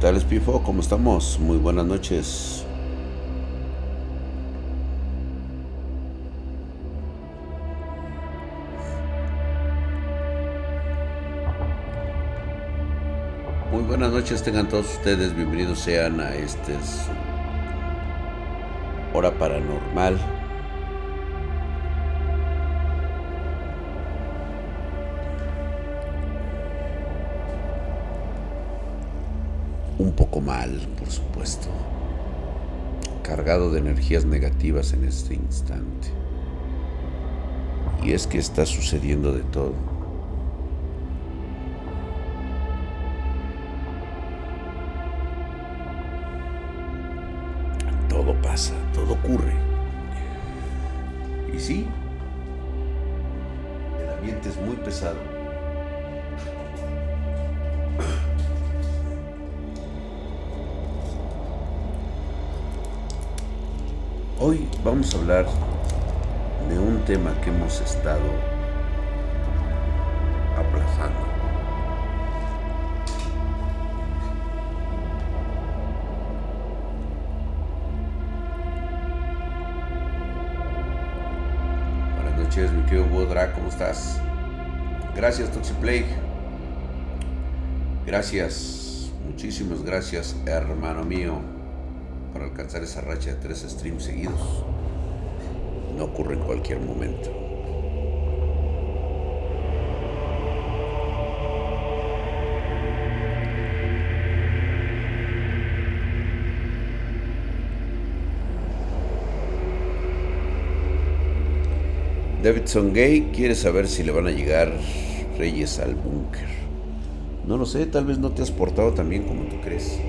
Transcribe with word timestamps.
¿Qué 0.00 0.06
tal, 0.06 0.16
Espifo? 0.16 0.62
¿Cómo 0.62 0.80
estamos? 0.80 1.38
Muy 1.38 1.58
buenas 1.58 1.84
noches. 1.84 2.64
Muy 13.70 13.82
buenas 13.82 14.10
noches, 14.10 14.42
tengan 14.42 14.70
todos 14.70 14.90
ustedes, 14.90 15.36
bienvenidos 15.36 15.80
sean 15.80 16.18
a 16.18 16.34
este 16.34 16.78
hora 19.12 19.30
paranormal. 19.32 20.18
Poco 30.20 30.42
mal, 30.42 30.78
por 30.98 31.10
supuesto. 31.10 31.68
Cargado 33.22 33.70
de 33.70 33.78
energías 33.78 34.26
negativas 34.26 34.92
en 34.92 35.04
este 35.04 35.32
instante. 35.32 36.08
Y 38.04 38.12
es 38.12 38.26
que 38.26 38.36
está 38.36 38.66
sucediendo 38.66 39.32
de 39.32 39.42
todo. 39.44 39.72
Vamos 65.00 65.14
a 65.14 65.18
hablar 65.18 65.46
de 66.68 66.78
un 66.78 67.02
tema 67.06 67.32
que 67.40 67.48
hemos 67.48 67.80
estado 67.80 68.20
aplazando. 70.58 71.18
Buenas 82.16 82.38
noches, 82.38 82.70
mi 82.70 82.82
querido 82.82 83.06
Bodra, 83.06 83.54
¿cómo 83.54 83.70
estás? 83.70 84.20
Gracias, 85.16 85.50
Toxiplague. 85.50 86.14
Gracias, 88.04 89.10
muchísimas 89.26 89.82
gracias, 89.82 90.36
hermano 90.44 91.04
mío, 91.04 91.40
por 92.34 92.42
alcanzar 92.42 92.82
esa 92.82 93.00
racha 93.00 93.30
de 93.30 93.36
tres 93.36 93.64
streams 93.66 94.04
seguidos. 94.04 94.66
No 96.00 96.06
ocurre 96.06 96.32
en 96.32 96.40
cualquier 96.40 96.80
momento. 96.80 97.30
Davidson 112.42 112.94
Gay 112.94 113.30
quiere 113.34 113.54
saber 113.54 113.86
si 113.86 114.02
le 114.02 114.10
van 114.10 114.26
a 114.26 114.30
llegar 114.30 114.72
reyes 115.36 115.78
al 115.80 115.96
búnker. 115.96 116.48
No 117.46 117.58
lo 117.58 117.66
sé, 117.66 117.84
tal 117.84 118.06
vez 118.06 118.16
no 118.16 118.30
te 118.30 118.40
has 118.40 118.50
portado 118.50 118.94
tan 118.94 119.10
bien 119.10 119.24
como 119.24 119.42
tú 119.50 119.60
crees. 119.60 120.00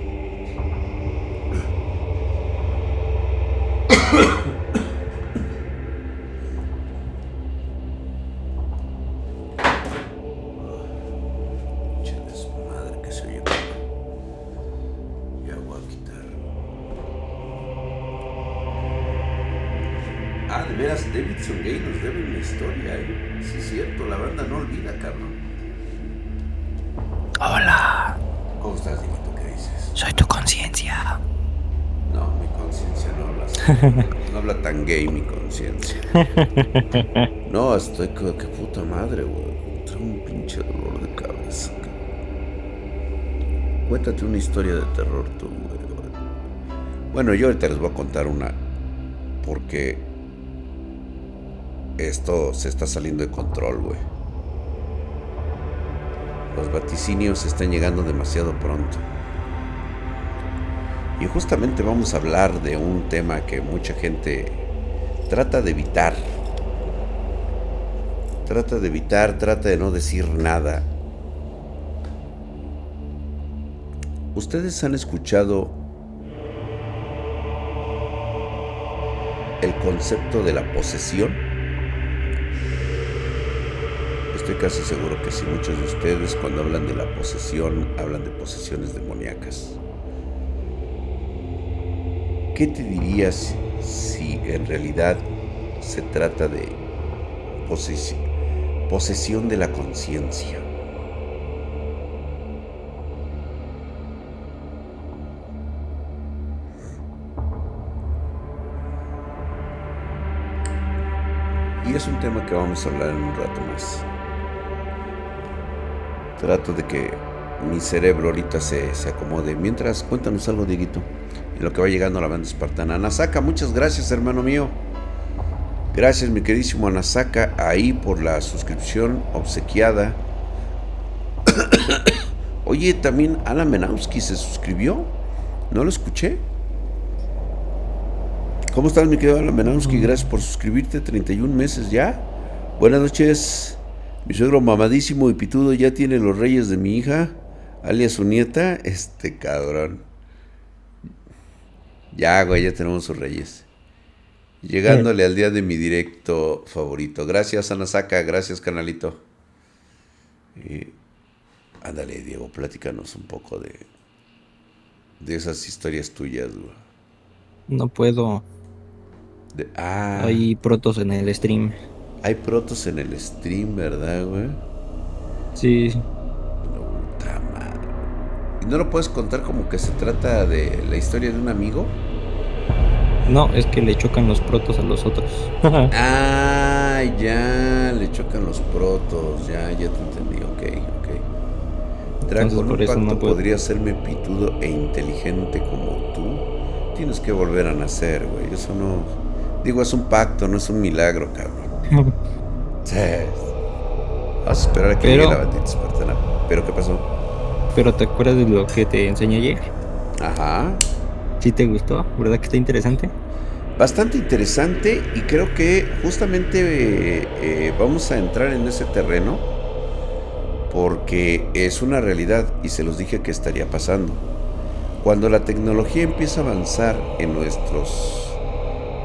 No 34.32 34.38
habla 34.38 34.62
tan 34.62 34.86
gay 34.86 35.08
mi 35.08 35.22
conciencia. 35.22 36.00
No, 37.52 37.76
estoy 37.76 38.08
como 38.10 38.38
que 38.38 38.48
puta 38.48 38.82
madre, 38.82 39.24
güey. 39.24 39.84
Tengo 39.86 40.06
un 40.06 40.20
pinche 40.26 40.60
dolor 40.60 41.02
de 41.02 41.14
cabeza. 41.16 41.74
Cuéntate 43.90 44.24
una 44.24 44.38
historia 44.38 44.76
de 44.76 44.84
terror 44.96 45.26
tú, 45.38 45.48
güey. 45.48 45.82
Bueno, 47.14 47.34
yo 47.34 47.48
ahorita 47.48 47.68
les 47.68 47.78
voy 47.78 47.90
a 47.90 47.94
contar 47.94 48.28
una. 48.28 48.54
Porque 49.46 49.98
esto 51.98 52.54
se 52.54 52.70
está 52.70 52.88
saliendo 52.88 53.26
de 53.26 53.32
control, 53.32 53.80
güey. 53.80 54.00
Los 56.56 56.72
vaticinios 56.72 57.46
están 57.46 57.70
llegando 57.70 58.02
demasiado 58.02 58.54
pronto. 58.60 58.98
Y 61.22 61.28
justamente 61.28 61.84
vamos 61.84 62.16
a 62.16 62.18
hablar 62.18 62.64
de 62.64 62.78
un 62.78 63.08
tema 63.08 63.46
que 63.46 63.62
mucha 63.62 63.94
gente 63.94 64.52
trata 65.30 65.62
de 65.62 65.70
evitar. 65.70 66.16
Trata 68.48 68.80
de 68.80 68.88
evitar, 68.88 69.38
trata 69.38 69.70
de 69.70 69.78
no 69.78 69.92
decir 69.92 70.28
nada. 70.28 70.82
¿Ustedes 74.34 74.84
han 74.84 74.96
escuchado 74.96 75.70
el 79.62 79.76
concepto 79.76 80.42
de 80.42 80.54
la 80.54 80.74
posesión? 80.74 81.36
Estoy 84.36 84.56
casi 84.56 84.82
seguro 84.82 85.22
que 85.22 85.30
sí, 85.30 85.46
muchos 85.46 85.78
de 85.78 85.84
ustedes 85.84 86.36
cuando 86.36 86.64
hablan 86.64 86.88
de 86.88 86.96
la 86.96 87.06
posesión 87.14 87.90
hablan 88.00 88.24
de 88.24 88.32
posesiones 88.32 88.96
demoníacas. 88.96 89.76
¿Qué 92.62 92.68
te 92.68 92.84
dirías 92.84 93.56
si 93.82 94.40
en 94.46 94.68
realidad 94.68 95.18
se 95.80 96.04
trata 96.04 96.48
de 96.48 96.68
posesi- 97.68 98.14
posesión 98.88 99.50
de 99.50 99.58
la 99.58 99.72
conciencia? 99.72 100.60
Y 111.88 111.96
es 111.96 112.06
un 112.06 112.20
tema 112.20 112.46
que 112.46 112.54
vamos 112.54 112.86
a 112.86 112.90
hablar 112.90 113.10
en 113.10 113.16
un 113.16 113.36
rato 113.38 113.60
más. 113.74 114.06
Trato 116.40 116.74
de 116.74 116.84
que 116.84 117.10
mi 117.72 117.80
cerebro 117.80 118.28
ahorita 118.28 118.62
se, 118.62 118.94
se 118.94 119.10
acomode. 119.10 119.56
Mientras, 119.56 120.04
cuéntanos 120.04 120.48
algo, 120.48 120.66
Dieguito. 120.66 121.02
En 121.62 121.66
lo 121.66 121.74
que 121.74 121.82
va 121.82 121.90
llegando 121.90 122.18
a 122.18 122.24
la 122.24 122.28
banda 122.28 122.48
espartana. 122.48 122.96
Anasaka, 122.96 123.40
muchas 123.40 123.72
gracias, 123.72 124.12
hermano 124.12 124.42
mío. 124.42 124.68
Gracias, 125.94 126.32
mi 126.32 126.42
queridísimo 126.42 126.88
Anasaka, 126.88 127.54
ahí 127.56 127.94
por 127.94 128.24
la 128.24 128.42
suscripción 128.42 129.22
obsequiada. 129.36 130.16
Oye, 132.66 132.96
también 132.96 133.38
Alan 133.46 133.70
Menowski 133.70 134.22
se 134.22 134.38
suscribió. 134.38 135.06
¿No 135.70 135.84
lo 135.84 135.92
escuché? 135.92 136.40
¿Cómo 138.74 138.88
estás, 138.88 139.08
mi 139.08 139.18
querido 139.18 139.38
Alan 139.38 139.56
Menowski? 139.56 140.00
Gracias 140.00 140.28
por 140.28 140.42
suscribirte. 140.42 141.00
31 141.00 141.54
meses 141.54 141.92
ya. 141.92 142.20
Buenas 142.80 143.02
noches. 143.02 143.78
Mi 144.26 144.34
suegro 144.34 144.62
mamadísimo 144.62 145.30
y 145.30 145.36
pitudo 145.36 145.74
ya 145.74 145.94
tiene 145.94 146.18
los 146.18 146.40
reyes 146.40 146.70
de 146.70 146.78
mi 146.78 146.98
hija, 146.98 147.30
alias 147.84 148.14
su 148.14 148.24
nieta. 148.24 148.78
Este 148.78 149.38
cabrón. 149.38 150.11
Ya, 152.16 152.44
güey, 152.44 152.64
ya 152.64 152.74
tenemos 152.74 153.06
sus 153.06 153.18
reyes. 153.18 153.66
Llegándole 154.62 155.26
al 155.26 155.36
día 155.36 155.50
de 155.50 155.62
mi 155.62 155.78
directo 155.78 156.64
favorito. 156.68 157.26
Gracias, 157.26 157.72
Anasaka. 157.72 158.22
Gracias, 158.24 158.62
canalito. 158.62 159.20
Y, 160.56 160.88
ándale, 161.82 162.22
Diego, 162.24 162.52
platícanos 162.52 163.16
un 163.16 163.24
poco 163.24 163.60
de, 163.60 163.88
de 165.20 165.36
esas 165.36 165.68
historias 165.68 166.12
tuyas, 166.12 166.54
güey. 166.56 166.74
No 167.68 167.88
puedo. 167.88 168.44
De- 169.56 169.72
ah, 169.76 170.22
Hay 170.26 170.56
protos 170.56 170.98
en 170.98 171.12
el 171.12 171.34
stream. 171.34 171.74
hay 172.24 172.36
protos 172.36 172.88
en 172.88 173.00
el 173.00 173.20
stream, 173.20 173.76
¿verdad, 173.76 174.26
güey? 174.26 174.50
Sí. 175.54 175.92
¿Y 178.62 178.66
no 178.66 178.78
lo 178.78 178.90
puedes 178.90 179.10
contar 179.10 179.42
como 179.42 179.68
que 179.70 179.80
se 179.80 179.92
trata 179.92 180.46
de 180.46 180.84
la 180.90 180.96
historia 180.96 181.32
de 181.32 181.40
un 181.40 181.50
amigo? 181.50 181.86
No, 183.30 183.50
es 183.54 183.66
que 183.66 183.82
le 183.82 183.96
chocan 183.96 184.28
los 184.28 184.42
protos 184.42 184.78
a 184.78 184.82
los 184.82 185.06
otros. 185.06 185.32
ah, 185.64 187.02
ya, 187.18 187.94
le 187.98 188.12
chocan 188.12 188.46
los 188.46 188.60
protos, 188.60 189.48
ya, 189.48 189.72
ya 189.72 189.90
te 189.90 190.02
entendí, 190.02 190.38
ok, 190.38 190.84
ok. 191.00 192.30
Draco, 192.30 192.60
un 192.60 192.78
pacto 192.78 192.98
no 192.98 193.20
podría 193.20 193.58
serme 193.58 193.94
pitudo 193.94 194.54
e 194.62 194.70
inteligente 194.70 195.60
como 195.60 196.14
tú. 196.14 196.96
Tienes 196.96 197.20
que 197.20 197.32
volver 197.32 197.68
a 197.68 197.74
nacer, 197.74 198.28
güey, 198.28 198.54
eso 198.54 198.76
no... 198.76 199.04
Digo, 199.64 199.82
es 199.82 199.94
un 199.94 200.04
pacto, 200.04 200.48
no 200.48 200.58
es 200.58 200.70
un 200.70 200.82
milagro, 200.82 201.30
cabrón. 201.34 202.14
sí. 202.84 202.96
Vamos 204.46 204.60
a 204.60 204.68
esperar 204.68 204.92
a 204.92 205.00
que 205.00 205.08
llegue 205.08 205.28
la 205.28 205.38
bandita 205.38 205.64
espartana. 205.64 206.16
¿Pero 206.50 206.66
qué 206.66 206.74
pasó? 206.74 207.21
Pero 207.76 207.94
¿te 207.94 208.04
acuerdas 208.04 208.36
de 208.36 208.48
lo 208.48 208.68
que 208.68 208.86
te 208.86 209.08
enseñé 209.08 209.38
ayer? 209.38 209.58
Ajá. 210.22 210.74
¿Sí 211.40 211.52
te 211.52 211.66
gustó? 211.66 212.06
¿Verdad 212.18 212.38
que 212.38 212.46
está 212.46 212.58
interesante? 212.58 213.10
Bastante 213.78 214.18
interesante 214.18 215.02
y 215.16 215.22
creo 215.22 215.56
que 215.56 215.88
justamente 216.04 216.60
eh, 216.60 217.28
eh, 217.42 217.74
vamos 217.80 218.12
a 218.12 218.18
entrar 218.18 218.54
en 218.54 218.68
ese 218.68 218.86
terreno 218.86 219.40
porque 220.72 221.48
es 221.54 221.82
una 221.82 222.00
realidad 222.00 222.46
y 222.64 222.70
se 222.70 222.84
los 222.84 222.98
dije 222.98 223.22
que 223.22 223.32
estaría 223.32 223.66
pasando. 223.66 224.14
Cuando 225.04 225.30
la 225.30 225.46
tecnología 225.46 226.04
empieza 226.04 226.42
a 226.42 226.44
avanzar 226.44 226.96
en 227.20 227.34
nuestros 227.34 228.28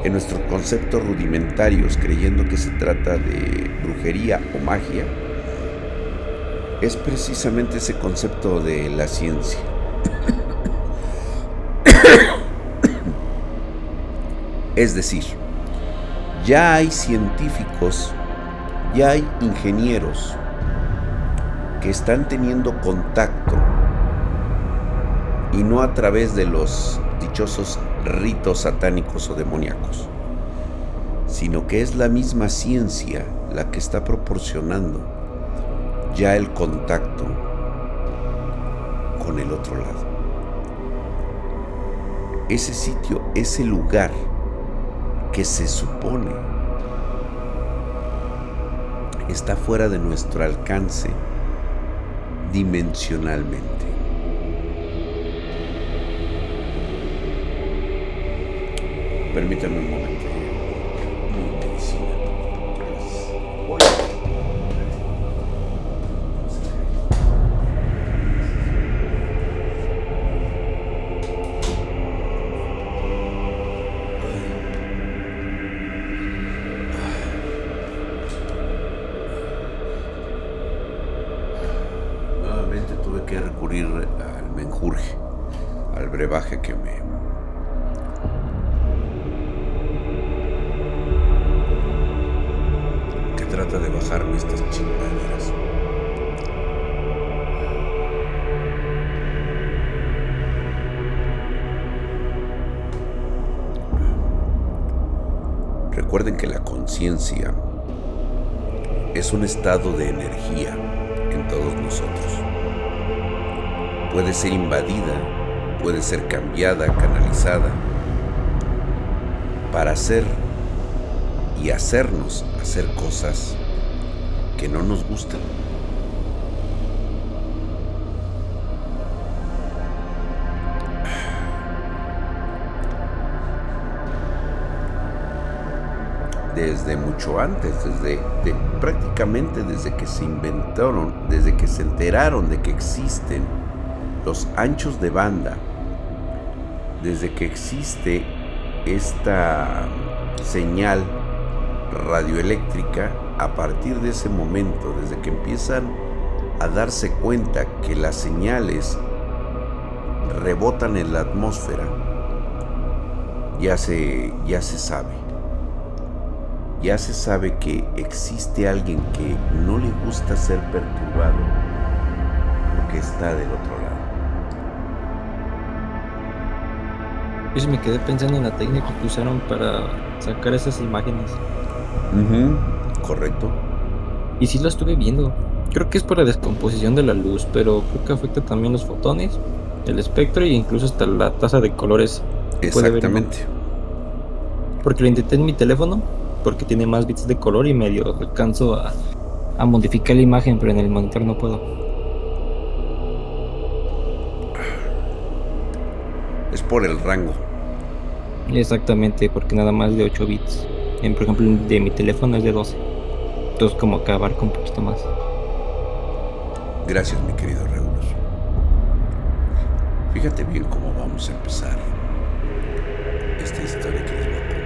en 0.03 0.11
nuestros 0.11 0.39
conceptos 0.41 1.03
rudimentarios 1.03 1.97
creyendo 1.97 2.45
que 2.45 2.55
se 2.55 2.69
trata 2.71 3.17
de 3.17 3.69
brujería 3.83 4.39
o 4.55 4.63
magia, 4.63 5.05
es 6.81 6.95
precisamente 6.95 7.77
ese 7.77 7.97
concepto 7.97 8.59
de 8.59 8.89
la 8.89 9.07
ciencia. 9.07 9.59
Es 14.75 14.93
decir, 14.93 15.23
ya 16.45 16.75
hay 16.75 16.91
científicos, 16.91 18.11
ya 18.93 19.09
hay 19.09 19.27
ingenieros 19.41 20.35
que 21.81 21.89
están 21.89 22.27
teniendo 22.27 22.79
contacto 22.81 23.55
y 25.51 25.63
no 25.63 25.81
a 25.81 25.95
través 25.95 26.35
de 26.35 26.45
los 26.45 27.01
dichosos 27.19 27.79
ritos 28.05 28.59
satánicos 28.61 29.31
o 29.31 29.33
demoníacos, 29.33 30.07
sino 31.25 31.65
que 31.65 31.81
es 31.81 31.95
la 31.95 32.07
misma 32.07 32.47
ciencia 32.49 33.25
la 33.51 33.71
que 33.71 33.79
está 33.79 34.03
proporcionando 34.03 35.26
ya 36.17 36.35
el 36.35 36.49
contacto 36.49 37.25
con 39.23 39.39
el 39.39 39.51
otro 39.51 39.77
lado. 39.77 40.07
Ese 42.49 42.73
sitio, 42.73 43.21
ese 43.35 43.63
lugar 43.63 44.09
que 45.31 45.45
se 45.45 45.67
supone 45.67 46.31
está 49.29 49.55
fuera 49.55 49.89
de 49.89 49.99
nuestro 49.99 50.43
alcance 50.43 51.09
dimensionalmente. 52.51 53.85
Permítame 59.35 59.77
un 59.77 59.91
momento. 59.91 60.26
Conciencia 106.97 107.53
es 109.13 109.31
un 109.31 109.43
estado 109.43 109.95
de 109.95 110.09
energía 110.09 110.75
en 111.31 111.47
todos 111.47 111.75
nosotros. 111.75 112.39
Puede 114.11 114.33
ser 114.33 114.51
invadida 114.51 115.13
puede 115.83 116.01
ser 116.01 116.27
cambiada, 116.27 116.87
canalizada, 116.87 117.69
para 119.71 119.91
hacer 119.91 120.23
y 121.61 121.69
hacernos 121.69 122.43
hacer 122.59 122.87
cosas 122.95 123.55
que 124.57 124.67
no 124.67 124.81
nos 124.81 125.07
gustan. 125.07 125.39
Desde 136.61 136.97
mucho 136.97 137.39
antes, 137.39 137.73
desde 137.83 138.19
prácticamente 138.81 139.63
desde 139.63 139.95
que 139.95 140.07
se 140.07 140.25
inventaron, 140.25 141.29
desde 141.29 141.55
que 141.55 141.67
se 141.67 141.83
enteraron 141.83 142.49
de 142.49 142.61
que 142.61 142.71
existen 142.71 143.43
los 144.25 144.47
anchos 144.55 144.99
de 144.99 145.09
banda 145.09 145.57
desde 147.01 147.33
que 147.33 147.45
existe 147.45 148.25
esta 148.85 149.85
señal 150.43 151.03
radioeléctrica, 152.07 153.11
a 153.37 153.53
partir 153.53 153.99
de 153.99 154.09
ese 154.09 154.29
momento, 154.29 154.95
desde 154.99 155.19
que 155.21 155.29
empiezan 155.29 155.95
a 156.59 156.67
darse 156.67 157.11
cuenta 157.11 157.65
que 157.81 157.95
las 157.95 158.15
señales 158.15 158.97
rebotan 160.41 160.97
en 160.97 161.13
la 161.13 161.21
atmósfera, 161.21 161.83
ya 163.59 163.77
se, 163.77 164.33
ya 164.45 164.61
se 164.61 164.79
sabe. 164.79 165.26
Ya 166.81 166.97
se 166.97 167.13
sabe 167.13 167.57
que 167.57 167.83
existe 167.95 168.67
alguien 168.67 168.99
que 169.13 169.35
no 169.65 169.79
le 169.79 169.89
gusta 170.05 170.35
ser 170.35 170.59
perturbado 170.71 171.37
porque 172.75 172.99
está 172.99 173.33
del 173.33 173.47
otro 173.47 173.77
lado. 173.81 173.97
Yo 177.55 177.67
me 177.69 177.81
quedé 177.81 177.97
pensando 177.99 178.37
en 178.37 178.43
la 178.43 178.55
técnica 178.55 178.87
que 179.01 179.07
usaron 179.07 179.39
para 179.49 179.87
sacar 180.19 180.53
esas 180.53 180.79
imágenes. 180.79 181.31
Correcto. 183.01 183.49
Y 184.39 184.45
sí 184.45 184.59
lo 184.59 184.67
estuve 184.67 184.95
viendo. 184.95 185.33
Creo 185.73 185.89
que 185.89 185.97
es 185.97 186.03
por 186.03 186.19
la 186.19 186.23
descomposición 186.25 186.93
de 186.93 187.01
la 187.01 187.15
luz, 187.15 187.47
pero 187.51 187.81
creo 187.91 188.05
que 188.05 188.13
afecta 188.13 188.41
también 188.41 188.73
los 188.73 188.85
fotones, 188.85 189.39
el 189.87 189.97
espectro 189.97 190.43
e 190.43 190.49
incluso 190.49 190.85
hasta 190.85 191.07
la 191.07 191.31
tasa 191.31 191.59
de 191.59 191.71
colores. 191.71 192.21
Exactamente. 192.61 193.45
Porque 194.83 195.01
lo 195.01 195.09
intenté 195.09 195.35
en 195.35 195.45
mi 195.45 195.53
teléfono, 195.53 196.01
porque 196.43 196.65
tiene 196.65 196.85
más 196.85 197.05
bits 197.05 197.27
de 197.27 197.35
color 197.35 197.67
y 197.67 197.73
medio 197.73 198.15
alcanzo 198.19 198.75
a, 198.75 198.93
a 199.57 199.65
modificar 199.65 200.15
la 200.15 200.21
imagen, 200.21 200.59
pero 200.59 200.71
en 200.71 200.79
el 200.79 200.89
monitor 200.89 201.21
no 201.23 201.37
puedo. 201.37 201.59
Es 206.53 206.61
por 206.61 206.85
el 206.85 206.99
rango. 206.99 207.33
Exactamente, 208.53 209.29
porque 209.29 209.55
nada 209.55 209.71
más 209.71 209.95
de 209.95 210.05
8 210.05 210.25
bits. 210.25 210.65
En, 211.01 211.13
por 211.13 211.23
ejemplo, 211.23 211.45
de 211.67 211.79
mi 211.79 211.91
teléfono 211.91 212.37
es 212.37 212.43
de 212.43 212.51
12. 212.51 212.77
Entonces 213.53 213.77
como 213.77 214.03
que 214.03 214.11
abarca 214.11 214.41
un 214.41 214.51
poquito 214.51 214.81
más. 214.81 215.03
Gracias, 216.87 217.21
mi 217.23 217.33
querido 217.33 217.65
Regulus. 217.65 218.05
Fíjate 220.13 220.43
bien 220.45 220.63
cómo 220.65 220.93
vamos 220.97 221.29
a 221.29 221.33
empezar 221.33 221.77
esta 223.43 223.61
historia 223.61 224.05
que 224.05 224.13
les 224.13 224.25
voy 224.25 224.35
a 224.35 224.47
contar. 224.47 224.57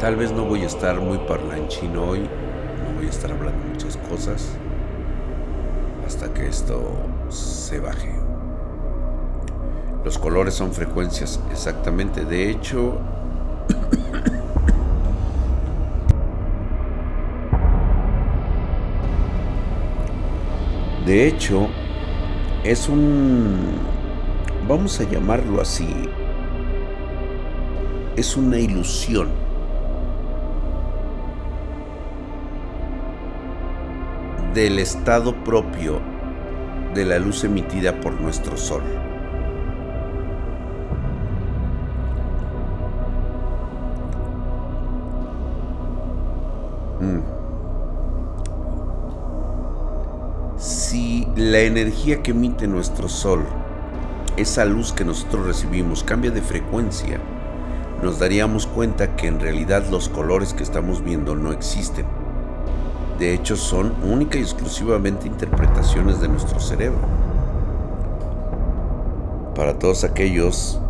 Tal 0.00 0.14
vez 0.14 0.30
no 0.30 0.44
voy 0.44 0.62
a 0.62 0.66
estar 0.66 1.00
muy 1.00 1.18
parlanchino 1.18 2.04
hoy, 2.04 2.20
no 2.20 2.94
voy 2.96 3.06
a 3.06 3.10
estar 3.10 3.32
hablando 3.32 3.58
muchas 3.66 3.96
cosas 3.96 4.48
hasta 6.06 6.32
que 6.32 6.46
esto 6.46 6.96
se 7.30 7.80
baje. 7.80 8.14
Los 10.04 10.16
colores 10.16 10.54
son 10.54 10.72
frecuencias 10.72 11.40
exactamente. 11.50 12.24
De 12.24 12.48
hecho, 12.48 13.00
De 21.04 21.26
hecho, 21.26 21.68
es 22.64 22.88
un, 22.88 23.56
vamos 24.68 25.00
a 25.00 25.04
llamarlo 25.04 25.60
así, 25.60 25.88
es 28.14 28.36
una 28.36 28.58
ilusión. 28.58 29.47
Del 34.54 34.78
estado 34.78 35.34
propio 35.44 36.00
de 36.94 37.04
la 37.04 37.18
luz 37.18 37.44
emitida 37.44 38.00
por 38.00 38.20
nuestro 38.20 38.56
Sol. 38.56 38.82
Mm. 47.00 47.20
Si 50.56 51.28
la 51.36 51.60
energía 51.60 52.22
que 52.22 52.32
emite 52.32 52.66
nuestro 52.66 53.08
Sol, 53.08 53.44
esa 54.36 54.64
luz 54.64 54.92
que 54.92 55.04
nosotros 55.04 55.46
recibimos, 55.46 56.02
cambia 56.02 56.30
de 56.30 56.42
frecuencia, 56.42 57.20
nos 58.02 58.18
daríamos 58.18 58.66
cuenta 58.66 59.16
que 59.16 59.26
en 59.26 59.40
realidad 59.40 59.84
los 59.90 60.08
colores 60.08 60.54
que 60.54 60.62
estamos 60.62 61.02
viendo 61.02 61.34
no 61.34 61.52
existen. 61.52 62.17
De 63.18 63.34
hecho, 63.34 63.56
son 63.56 63.94
única 64.04 64.38
y 64.38 64.42
exclusivamente 64.42 65.26
interpretaciones 65.26 66.20
de 66.20 66.28
nuestro 66.28 66.60
cerebro. 66.60 67.00
Para 69.56 69.76
todos 69.76 70.04
aquellos 70.04 70.80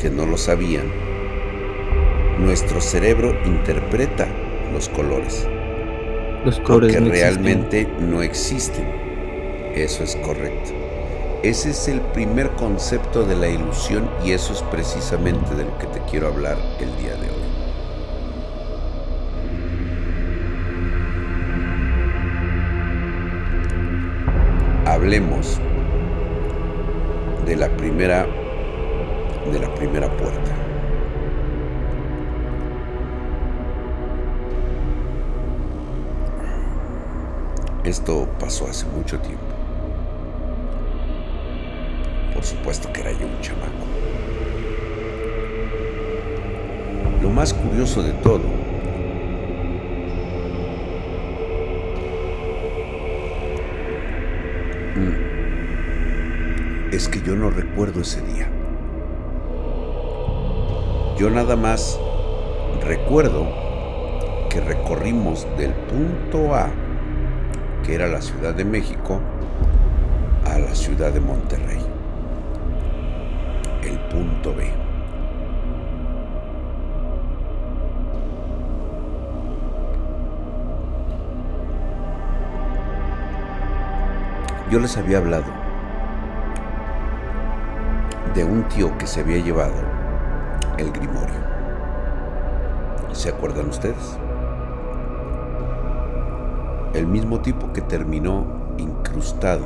que 0.00 0.10
no 0.10 0.26
lo 0.26 0.36
sabían, 0.36 0.86
nuestro 2.40 2.80
cerebro 2.80 3.36
interpreta 3.44 4.26
los 4.72 4.88
colores. 4.88 5.46
Los 6.44 6.58
colores 6.60 6.94
que 6.94 7.00
no 7.00 7.10
realmente 7.10 7.88
no 8.00 8.22
existen. 8.22 8.86
Eso 9.74 10.02
es 10.02 10.16
correcto. 10.16 10.72
Ese 11.44 11.70
es 11.70 11.86
el 11.86 12.00
primer 12.00 12.50
concepto 12.50 13.24
de 13.24 13.36
la 13.36 13.48
ilusión 13.48 14.10
y 14.24 14.32
eso 14.32 14.52
es 14.52 14.62
precisamente 14.62 15.54
de 15.54 15.64
lo 15.64 15.78
que 15.78 15.86
te 15.86 16.00
quiero 16.10 16.26
hablar 16.26 16.56
el 16.80 16.96
día 16.96 17.14
de 17.14 17.30
hoy. 17.30 17.47
Hablemos 25.08 25.58
de 27.46 27.56
la 27.56 27.70
primera 27.78 28.26
de 29.50 29.58
la 29.58 29.74
primera 29.74 30.06
puerta. 30.06 30.52
Esto 37.84 38.28
pasó 38.38 38.66
hace 38.66 38.84
mucho 38.84 39.18
tiempo. 39.20 39.46
Por 42.34 42.44
supuesto 42.44 42.92
que 42.92 43.00
era 43.00 43.12
yo 43.12 43.28
un 43.28 43.40
chamaco. 43.40 43.86
Lo 47.22 47.30
más 47.30 47.54
curioso 47.54 48.02
de 48.02 48.12
todo 48.12 48.57
es 56.98 57.08
que 57.08 57.22
yo 57.22 57.36
no 57.36 57.48
recuerdo 57.48 58.00
ese 58.00 58.20
día. 58.22 58.48
Yo 61.16 61.30
nada 61.30 61.54
más 61.54 61.96
recuerdo 62.84 63.46
que 64.50 64.60
recorrimos 64.60 65.46
del 65.56 65.72
punto 65.74 66.56
A, 66.56 66.70
que 67.84 67.94
era 67.94 68.08
la 68.08 68.20
Ciudad 68.20 68.52
de 68.52 68.64
México, 68.64 69.20
a 70.44 70.58
la 70.58 70.74
ciudad 70.74 71.12
de 71.12 71.20
Monterrey. 71.20 71.78
El 73.84 73.98
punto 74.08 74.52
B. 74.56 74.68
Yo 84.68 84.80
les 84.80 84.96
había 84.96 85.18
hablado 85.18 85.57
de 88.38 88.44
un 88.44 88.62
tío 88.68 88.96
que 88.98 89.06
se 89.08 89.18
había 89.18 89.38
llevado 89.38 89.74
el 90.76 90.92
grimorio. 90.92 91.40
¿Se 93.10 93.30
acuerdan 93.30 93.68
ustedes? 93.68 94.16
El 96.94 97.08
mismo 97.08 97.40
tipo 97.40 97.72
que 97.72 97.80
terminó 97.80 98.46
incrustado 98.78 99.64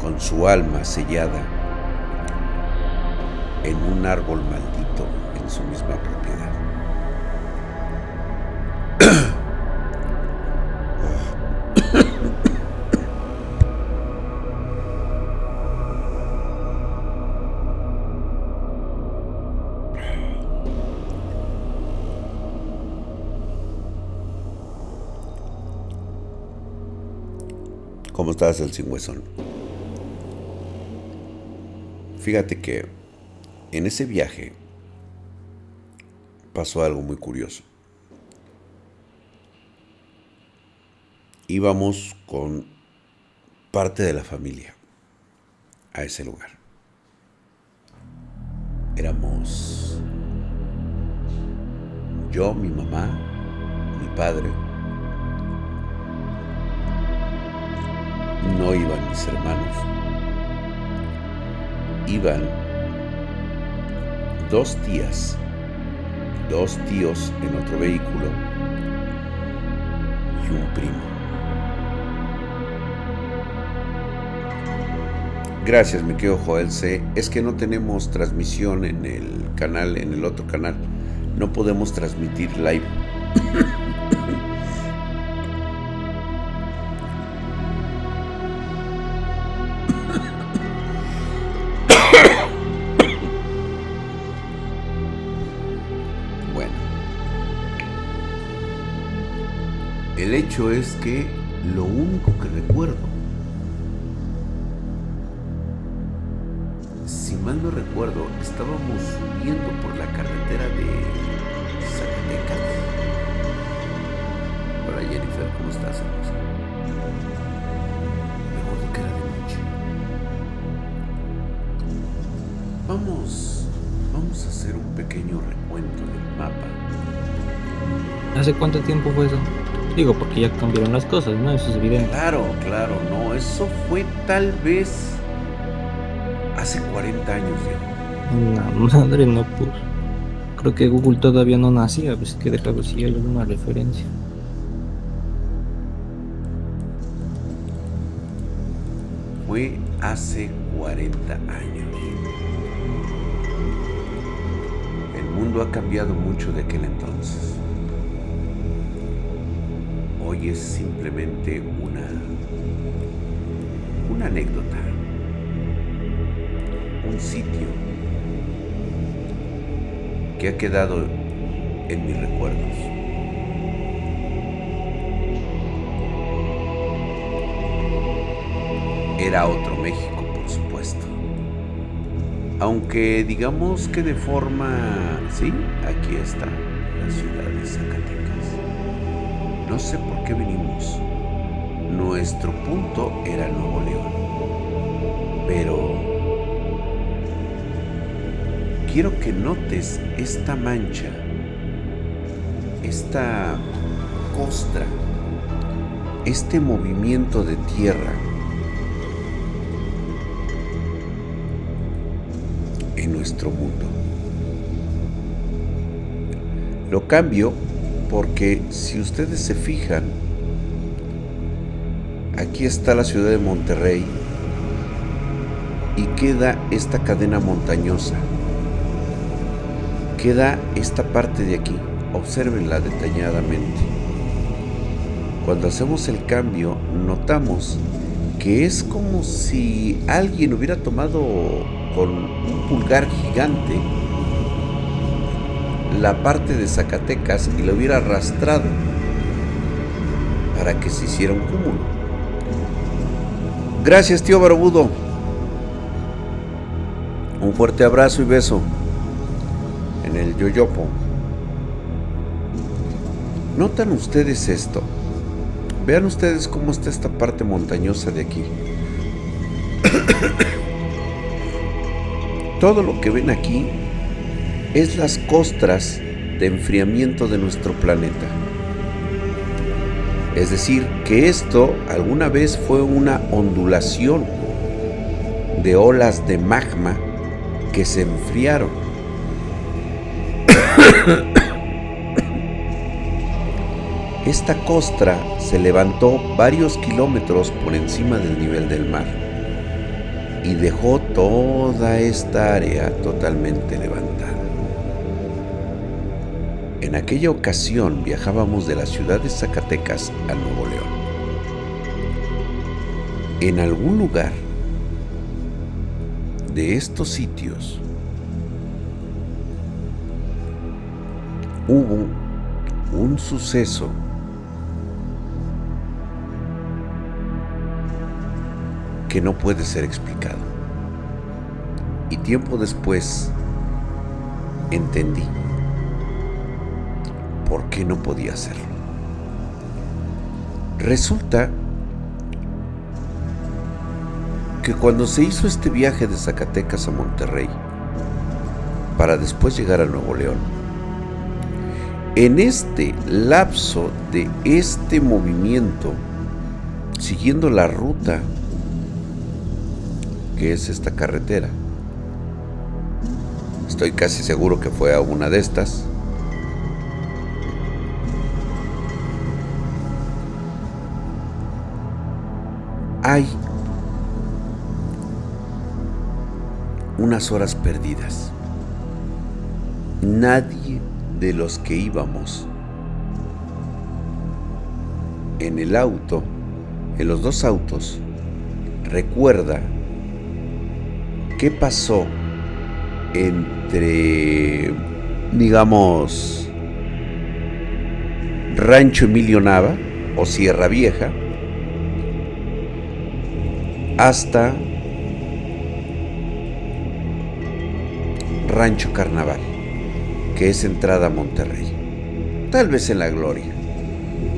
con 0.00 0.20
su 0.20 0.46
alma 0.46 0.84
sellada 0.84 1.42
en 3.64 3.76
un 3.92 4.06
árbol 4.06 4.44
maldito 4.44 5.04
en 5.42 5.50
su 5.50 5.64
misma 5.64 5.96
propiedad. 5.96 6.45
¿Cómo 28.46 28.52
estás, 28.52 28.68
el 28.68 28.72
sin 28.72 28.92
huesón? 28.92 29.24
Fíjate 32.20 32.60
que 32.60 32.86
en 33.72 33.86
ese 33.86 34.04
viaje 34.04 34.52
pasó 36.52 36.84
algo 36.84 37.02
muy 37.02 37.16
curioso. 37.16 37.64
Íbamos 41.48 42.14
con 42.26 42.68
parte 43.72 44.04
de 44.04 44.12
la 44.12 44.22
familia 44.22 44.76
a 45.92 46.04
ese 46.04 46.24
lugar. 46.24 46.50
Éramos 48.96 50.00
yo, 52.30 52.54
mi 52.54 52.68
mamá, 52.68 53.98
mi 54.00 54.06
padre. 54.16 54.65
No 58.58 58.74
iban 58.74 59.08
mis 59.10 59.26
hermanos. 59.28 59.76
Iban 62.06 62.42
dos 64.50 64.76
tías, 64.86 65.36
dos 66.50 66.78
tíos 66.88 67.32
en 67.42 67.56
otro 67.58 67.78
vehículo 67.78 68.26
y 70.44 70.54
un 70.54 70.74
primo. 70.74 71.16
Gracias, 75.66 76.04
mi 76.04 76.14
querido 76.14 76.38
Joel 76.38 76.70
C. 76.70 77.02
Es 77.16 77.28
que 77.28 77.42
no 77.42 77.54
tenemos 77.54 78.12
transmisión 78.12 78.84
en 78.84 79.04
el 79.04 79.26
canal, 79.56 79.96
en 79.96 80.14
el 80.14 80.24
otro 80.24 80.46
canal. 80.46 80.76
No 81.36 81.52
podemos 81.52 81.92
transmitir 81.92 82.56
live. 82.56 82.84
es 100.56 100.94
que 101.02 101.26
lo 101.74 101.84
único 101.84 102.32
que 102.38 102.48
recuerdo, 102.48 102.96
si 107.04 107.36
mal 107.36 107.62
no 107.62 107.70
recuerdo, 107.70 108.26
estábamos 108.40 109.02
subiendo 109.02 109.68
por 109.82 109.94
la 109.98 110.06
carretera 110.06 110.64
de 110.68 110.86
Zacatecas. 111.86 112.62
Hola 114.88 115.02
Jennifer, 115.02 115.50
¿cómo 115.58 115.70
estás? 115.70 116.00
Recuerdo 118.56 118.86
de 118.94 119.10
noche. 119.42 119.58
Vamos, 122.88 123.66
vamos 124.10 124.46
a 124.46 124.48
hacer 124.48 124.74
un 124.74 124.94
pequeño 124.94 125.38
recuento 125.42 125.98
del 125.98 126.38
mapa. 126.38 126.66
¿Hace 128.40 128.54
cuánto 128.54 128.80
tiempo 128.80 129.10
fue 129.14 129.26
eso? 129.26 129.36
Digo, 129.96 130.12
porque 130.14 130.42
ya 130.42 130.52
cambiaron 130.52 130.92
las 130.92 131.06
cosas, 131.06 131.34
¿no? 131.34 131.50
Eso 131.50 131.70
es 131.70 131.76
evidente. 131.76 132.10
Claro, 132.10 132.44
claro, 132.64 132.96
no, 133.10 133.34
eso 133.34 133.66
fue 133.88 134.04
tal 134.26 134.52
vez 134.62 135.12
hace 136.58 136.80
40 136.92 137.34
años, 137.34 137.58
Diego. 137.64 138.54
La 138.54 138.98
madre 138.98 139.26
no 139.26 139.44
pues. 139.58 139.70
Creo 140.56 140.74
que 140.74 140.88
Google 140.88 141.18
todavía 141.18 141.56
no 141.56 141.70
nacía, 141.70 142.16
pues 142.16 142.34
que 142.34 142.50
déjame 142.50 142.82
si 142.82 142.96
hay 142.96 143.04
alguna 143.06 143.44
referencia. 143.44 144.04
fue 149.46 149.78
hace 150.02 150.50
40 150.78 151.32
años. 151.32 151.86
El 155.16 155.24
mundo 155.30 155.62
ha 155.62 155.70
cambiado 155.70 156.12
mucho 156.12 156.52
de 156.52 156.62
aquel 156.62 156.84
entonces. 156.84 157.54
Es 160.48 160.58
simplemente 160.58 161.60
una, 161.60 162.06
una 164.08 164.26
anécdota, 164.26 164.76
un 167.08 167.20
sitio 167.20 167.66
que 170.38 170.48
ha 170.48 170.56
quedado 170.56 171.04
en 171.88 172.06
mis 172.06 172.16
recuerdos. 172.16 172.96
era 179.18 179.46
otro 179.48 179.76
México, 179.76 180.24
por 180.34 180.48
supuesto. 180.48 181.06
Aunque 182.60 183.24
digamos 183.24 183.88
que 183.88 184.02
de 184.02 184.14
forma... 184.14 185.20
Sí, 185.30 185.52
aquí 185.84 186.16
está 186.16 186.46
la 186.46 187.10
ciudad 187.10 187.48
de 187.48 187.66
Zacatecas. 187.66 188.46
No 189.68 189.78
sé 189.78 189.98
por 189.98 190.15
qué 190.26 190.34
venimos. 190.34 190.98
Nuestro 191.90 192.52
punto 192.64 193.22
era 193.24 193.48
Nuevo 193.48 193.80
León. 193.80 195.46
Pero... 195.46 196.16
Quiero 198.92 199.18
que 199.20 199.32
notes 199.32 200.00
esta 200.16 200.56
mancha, 200.56 201.10
esta 202.82 203.58
costra, 204.34 204.86
este 206.24 206.60
movimiento 206.60 207.44
de 207.44 207.56
tierra 207.76 208.12
nuestro 213.26 213.50
mundo. 213.50 213.86
Lo 216.90 217.08
cambio 217.08 217.52
porque 218.10 218.62
si 218.70 219.00
ustedes 219.00 219.40
se 219.40 219.54
fijan, 219.54 220.04
aquí 222.38 222.64
está 222.64 222.94
la 222.94 223.04
ciudad 223.04 223.30
de 223.30 223.38
Monterrey 223.38 224.04
y 225.96 226.04
queda 226.20 226.58
esta 226.70 227.02
cadena 227.02 227.40
montañosa. 227.40 228.14
Queda 230.18 230.58
esta 230.74 231.02
parte 231.04 231.44
de 231.44 231.56
aquí, 231.56 231.76
observenla 232.12 232.80
detalladamente. 232.80 233.80
Cuando 235.44 235.68
hacemos 235.68 236.08
el 236.08 236.24
cambio, 236.26 236.76
notamos 237.06 237.78
que 238.38 238.64
es 238.64 238.82
como 238.82 239.22
si 239.22 239.98
alguien 240.06 240.52
hubiera 240.52 240.76
tomado 240.76 241.20
con 241.94 242.10
un 242.10 242.68
pulgar 242.68 243.08
gigante 243.08 243.74
la 246.06 246.22
parte 246.22 246.54
de 246.54 246.68
Zacatecas 246.68 247.50
y 247.58 247.62
lo 247.62 247.74
hubiera 247.74 247.96
arrastrado 247.96 248.62
para 250.56 250.78
que 250.78 250.88
se 250.88 251.06
hiciera 251.06 251.32
un 251.32 251.40
cúmulo. 251.40 251.80
Gracias, 253.84 254.22
tío 254.22 254.38
Barbudo. 254.38 254.88
Un 257.40 257.52
fuerte 257.54 257.82
abrazo 257.82 258.22
y 258.22 258.24
beso 258.24 258.60
en 260.04 260.14
el 260.14 260.36
Yoyopo. 260.36 260.86
¿Notan 263.58 263.90
ustedes 263.90 264.48
esto? 264.48 264.82
Vean 265.88 266.04
ustedes 266.04 266.46
cómo 266.46 266.70
está 266.70 266.88
esta 266.88 267.08
parte 267.08 267.42
montañosa 267.42 268.12
de 268.12 268.20
aquí. 268.20 268.44
Todo 272.60 272.84
lo 272.84 273.00
que 273.00 273.10
ven 273.10 273.28
aquí 273.28 273.68
es 274.76 274.98
las 274.98 275.16
costras 275.16 276.02
de 276.38 276.46
enfriamiento 276.46 277.28
de 277.28 277.38
nuestro 277.38 277.72
planeta. 277.74 278.26
Es 280.34 280.50
decir, 280.50 280.86
que 281.04 281.28
esto 281.28 281.74
alguna 281.88 282.28
vez 282.28 282.58
fue 282.58 282.82
una 282.82 283.22
ondulación 283.30 284.24
de 285.62 285.76
olas 285.76 286.26
de 286.28 286.36
magma 286.38 286.98
que 287.72 287.84
se 287.84 288.02
enfriaron. 288.02 288.68
Esta 294.26 294.54
costra 294.64 295.16
se 295.38 295.58
levantó 295.58 296.20
varios 296.36 296.76
kilómetros 296.78 297.50
por 297.64 297.74
encima 297.74 298.18
del 298.18 298.38
nivel 298.38 298.68
del 298.68 298.88
mar 298.88 299.06
y 300.44 300.54
dejó 300.54 300.98
toda 301.00 301.98
esta 301.98 302.54
área 302.54 302.90
totalmente 303.02 303.78
levantada. 303.78 304.35
En 306.86 306.94
aquella 306.94 307.30
ocasión 307.32 308.04
viajábamos 308.04 308.68
de 308.68 308.76
la 308.76 308.86
ciudad 308.86 309.20
de 309.20 309.28
Zacatecas 309.28 310.12
a 310.28 310.34
Nuevo 310.34 310.66
León. 310.66 310.86
En 313.40 313.58
algún 313.58 313.98
lugar 313.98 314.30
de 316.54 316.76
estos 316.76 317.08
sitios 317.08 317.80
hubo 321.66 322.06
un 322.92 323.18
suceso 323.18 323.90
que 329.08 329.20
no 329.20 329.36
puede 329.36 329.64
ser 329.64 329.82
explicado. 329.82 330.38
Y 332.10 332.16
tiempo 332.18 332.56
después 332.56 333.32
entendí 334.70 335.24
por 337.48 337.64
qué 337.70 337.84
no 337.84 338.02
podía 338.02 338.34
hacerlo. 338.34 338.64
Resulta 340.78 341.48
que 344.62 344.74
cuando 344.74 345.06
se 345.06 345.22
hizo 345.22 345.46
este 345.46 345.70
viaje 345.70 346.06
de 346.06 346.16
Zacatecas 346.16 346.88
a 346.88 346.90
Monterrey, 346.90 347.48
para 348.98 349.16
después 349.16 349.56
llegar 349.56 349.80
a 349.80 349.86
Nuevo 349.86 350.14
León, 350.14 350.36
en 352.16 352.38
este 352.38 352.94
lapso 353.08 353.90
de 354.10 354.28
este 354.44 355.00
movimiento, 355.00 355.92
siguiendo 356.98 357.50
la 357.50 357.68
ruta 357.68 358.20
que 360.36 360.52
es 360.52 360.68
esta 360.68 360.92
carretera. 360.92 361.48
Estoy 363.68 363.92
casi 363.92 364.22
seguro 364.22 364.60
que 364.60 364.70
fue 364.70 364.94
a 364.94 365.00
una 365.00 365.28
de 365.28 365.38
estas. 365.38 365.84
Unas 377.06 377.30
horas 377.30 377.54
perdidas. 377.54 378.32
Nadie 380.02 380.80
de 381.20 381.32
los 381.32 381.60
que 381.60 381.76
íbamos 381.76 382.48
en 385.38 385.60
el 385.60 385.76
auto, 385.76 386.24
en 386.98 387.06
los 387.06 387.22
dos 387.22 387.44
autos, 387.44 388.00
recuerda 388.84 389.60
qué 391.38 391.52
pasó 391.52 392.06
entre, 393.14 394.74
digamos, 395.32 396.50
Rancho 398.56 399.04
Emilio 399.04 399.40
Nava 399.40 399.76
o 400.16 400.26
Sierra 400.26 400.66
Vieja 400.66 401.12
hasta 403.96 404.54
Rancho 408.56 408.92
Carnaval, 408.94 409.38
que 410.34 410.48
es 410.48 410.64
entrada 410.64 411.08
a 411.08 411.10
Monterrey. 411.10 411.66
Tal 412.50 412.68
vez 412.68 412.88
en 412.88 413.00
la 413.00 413.10
gloria. 413.10 413.52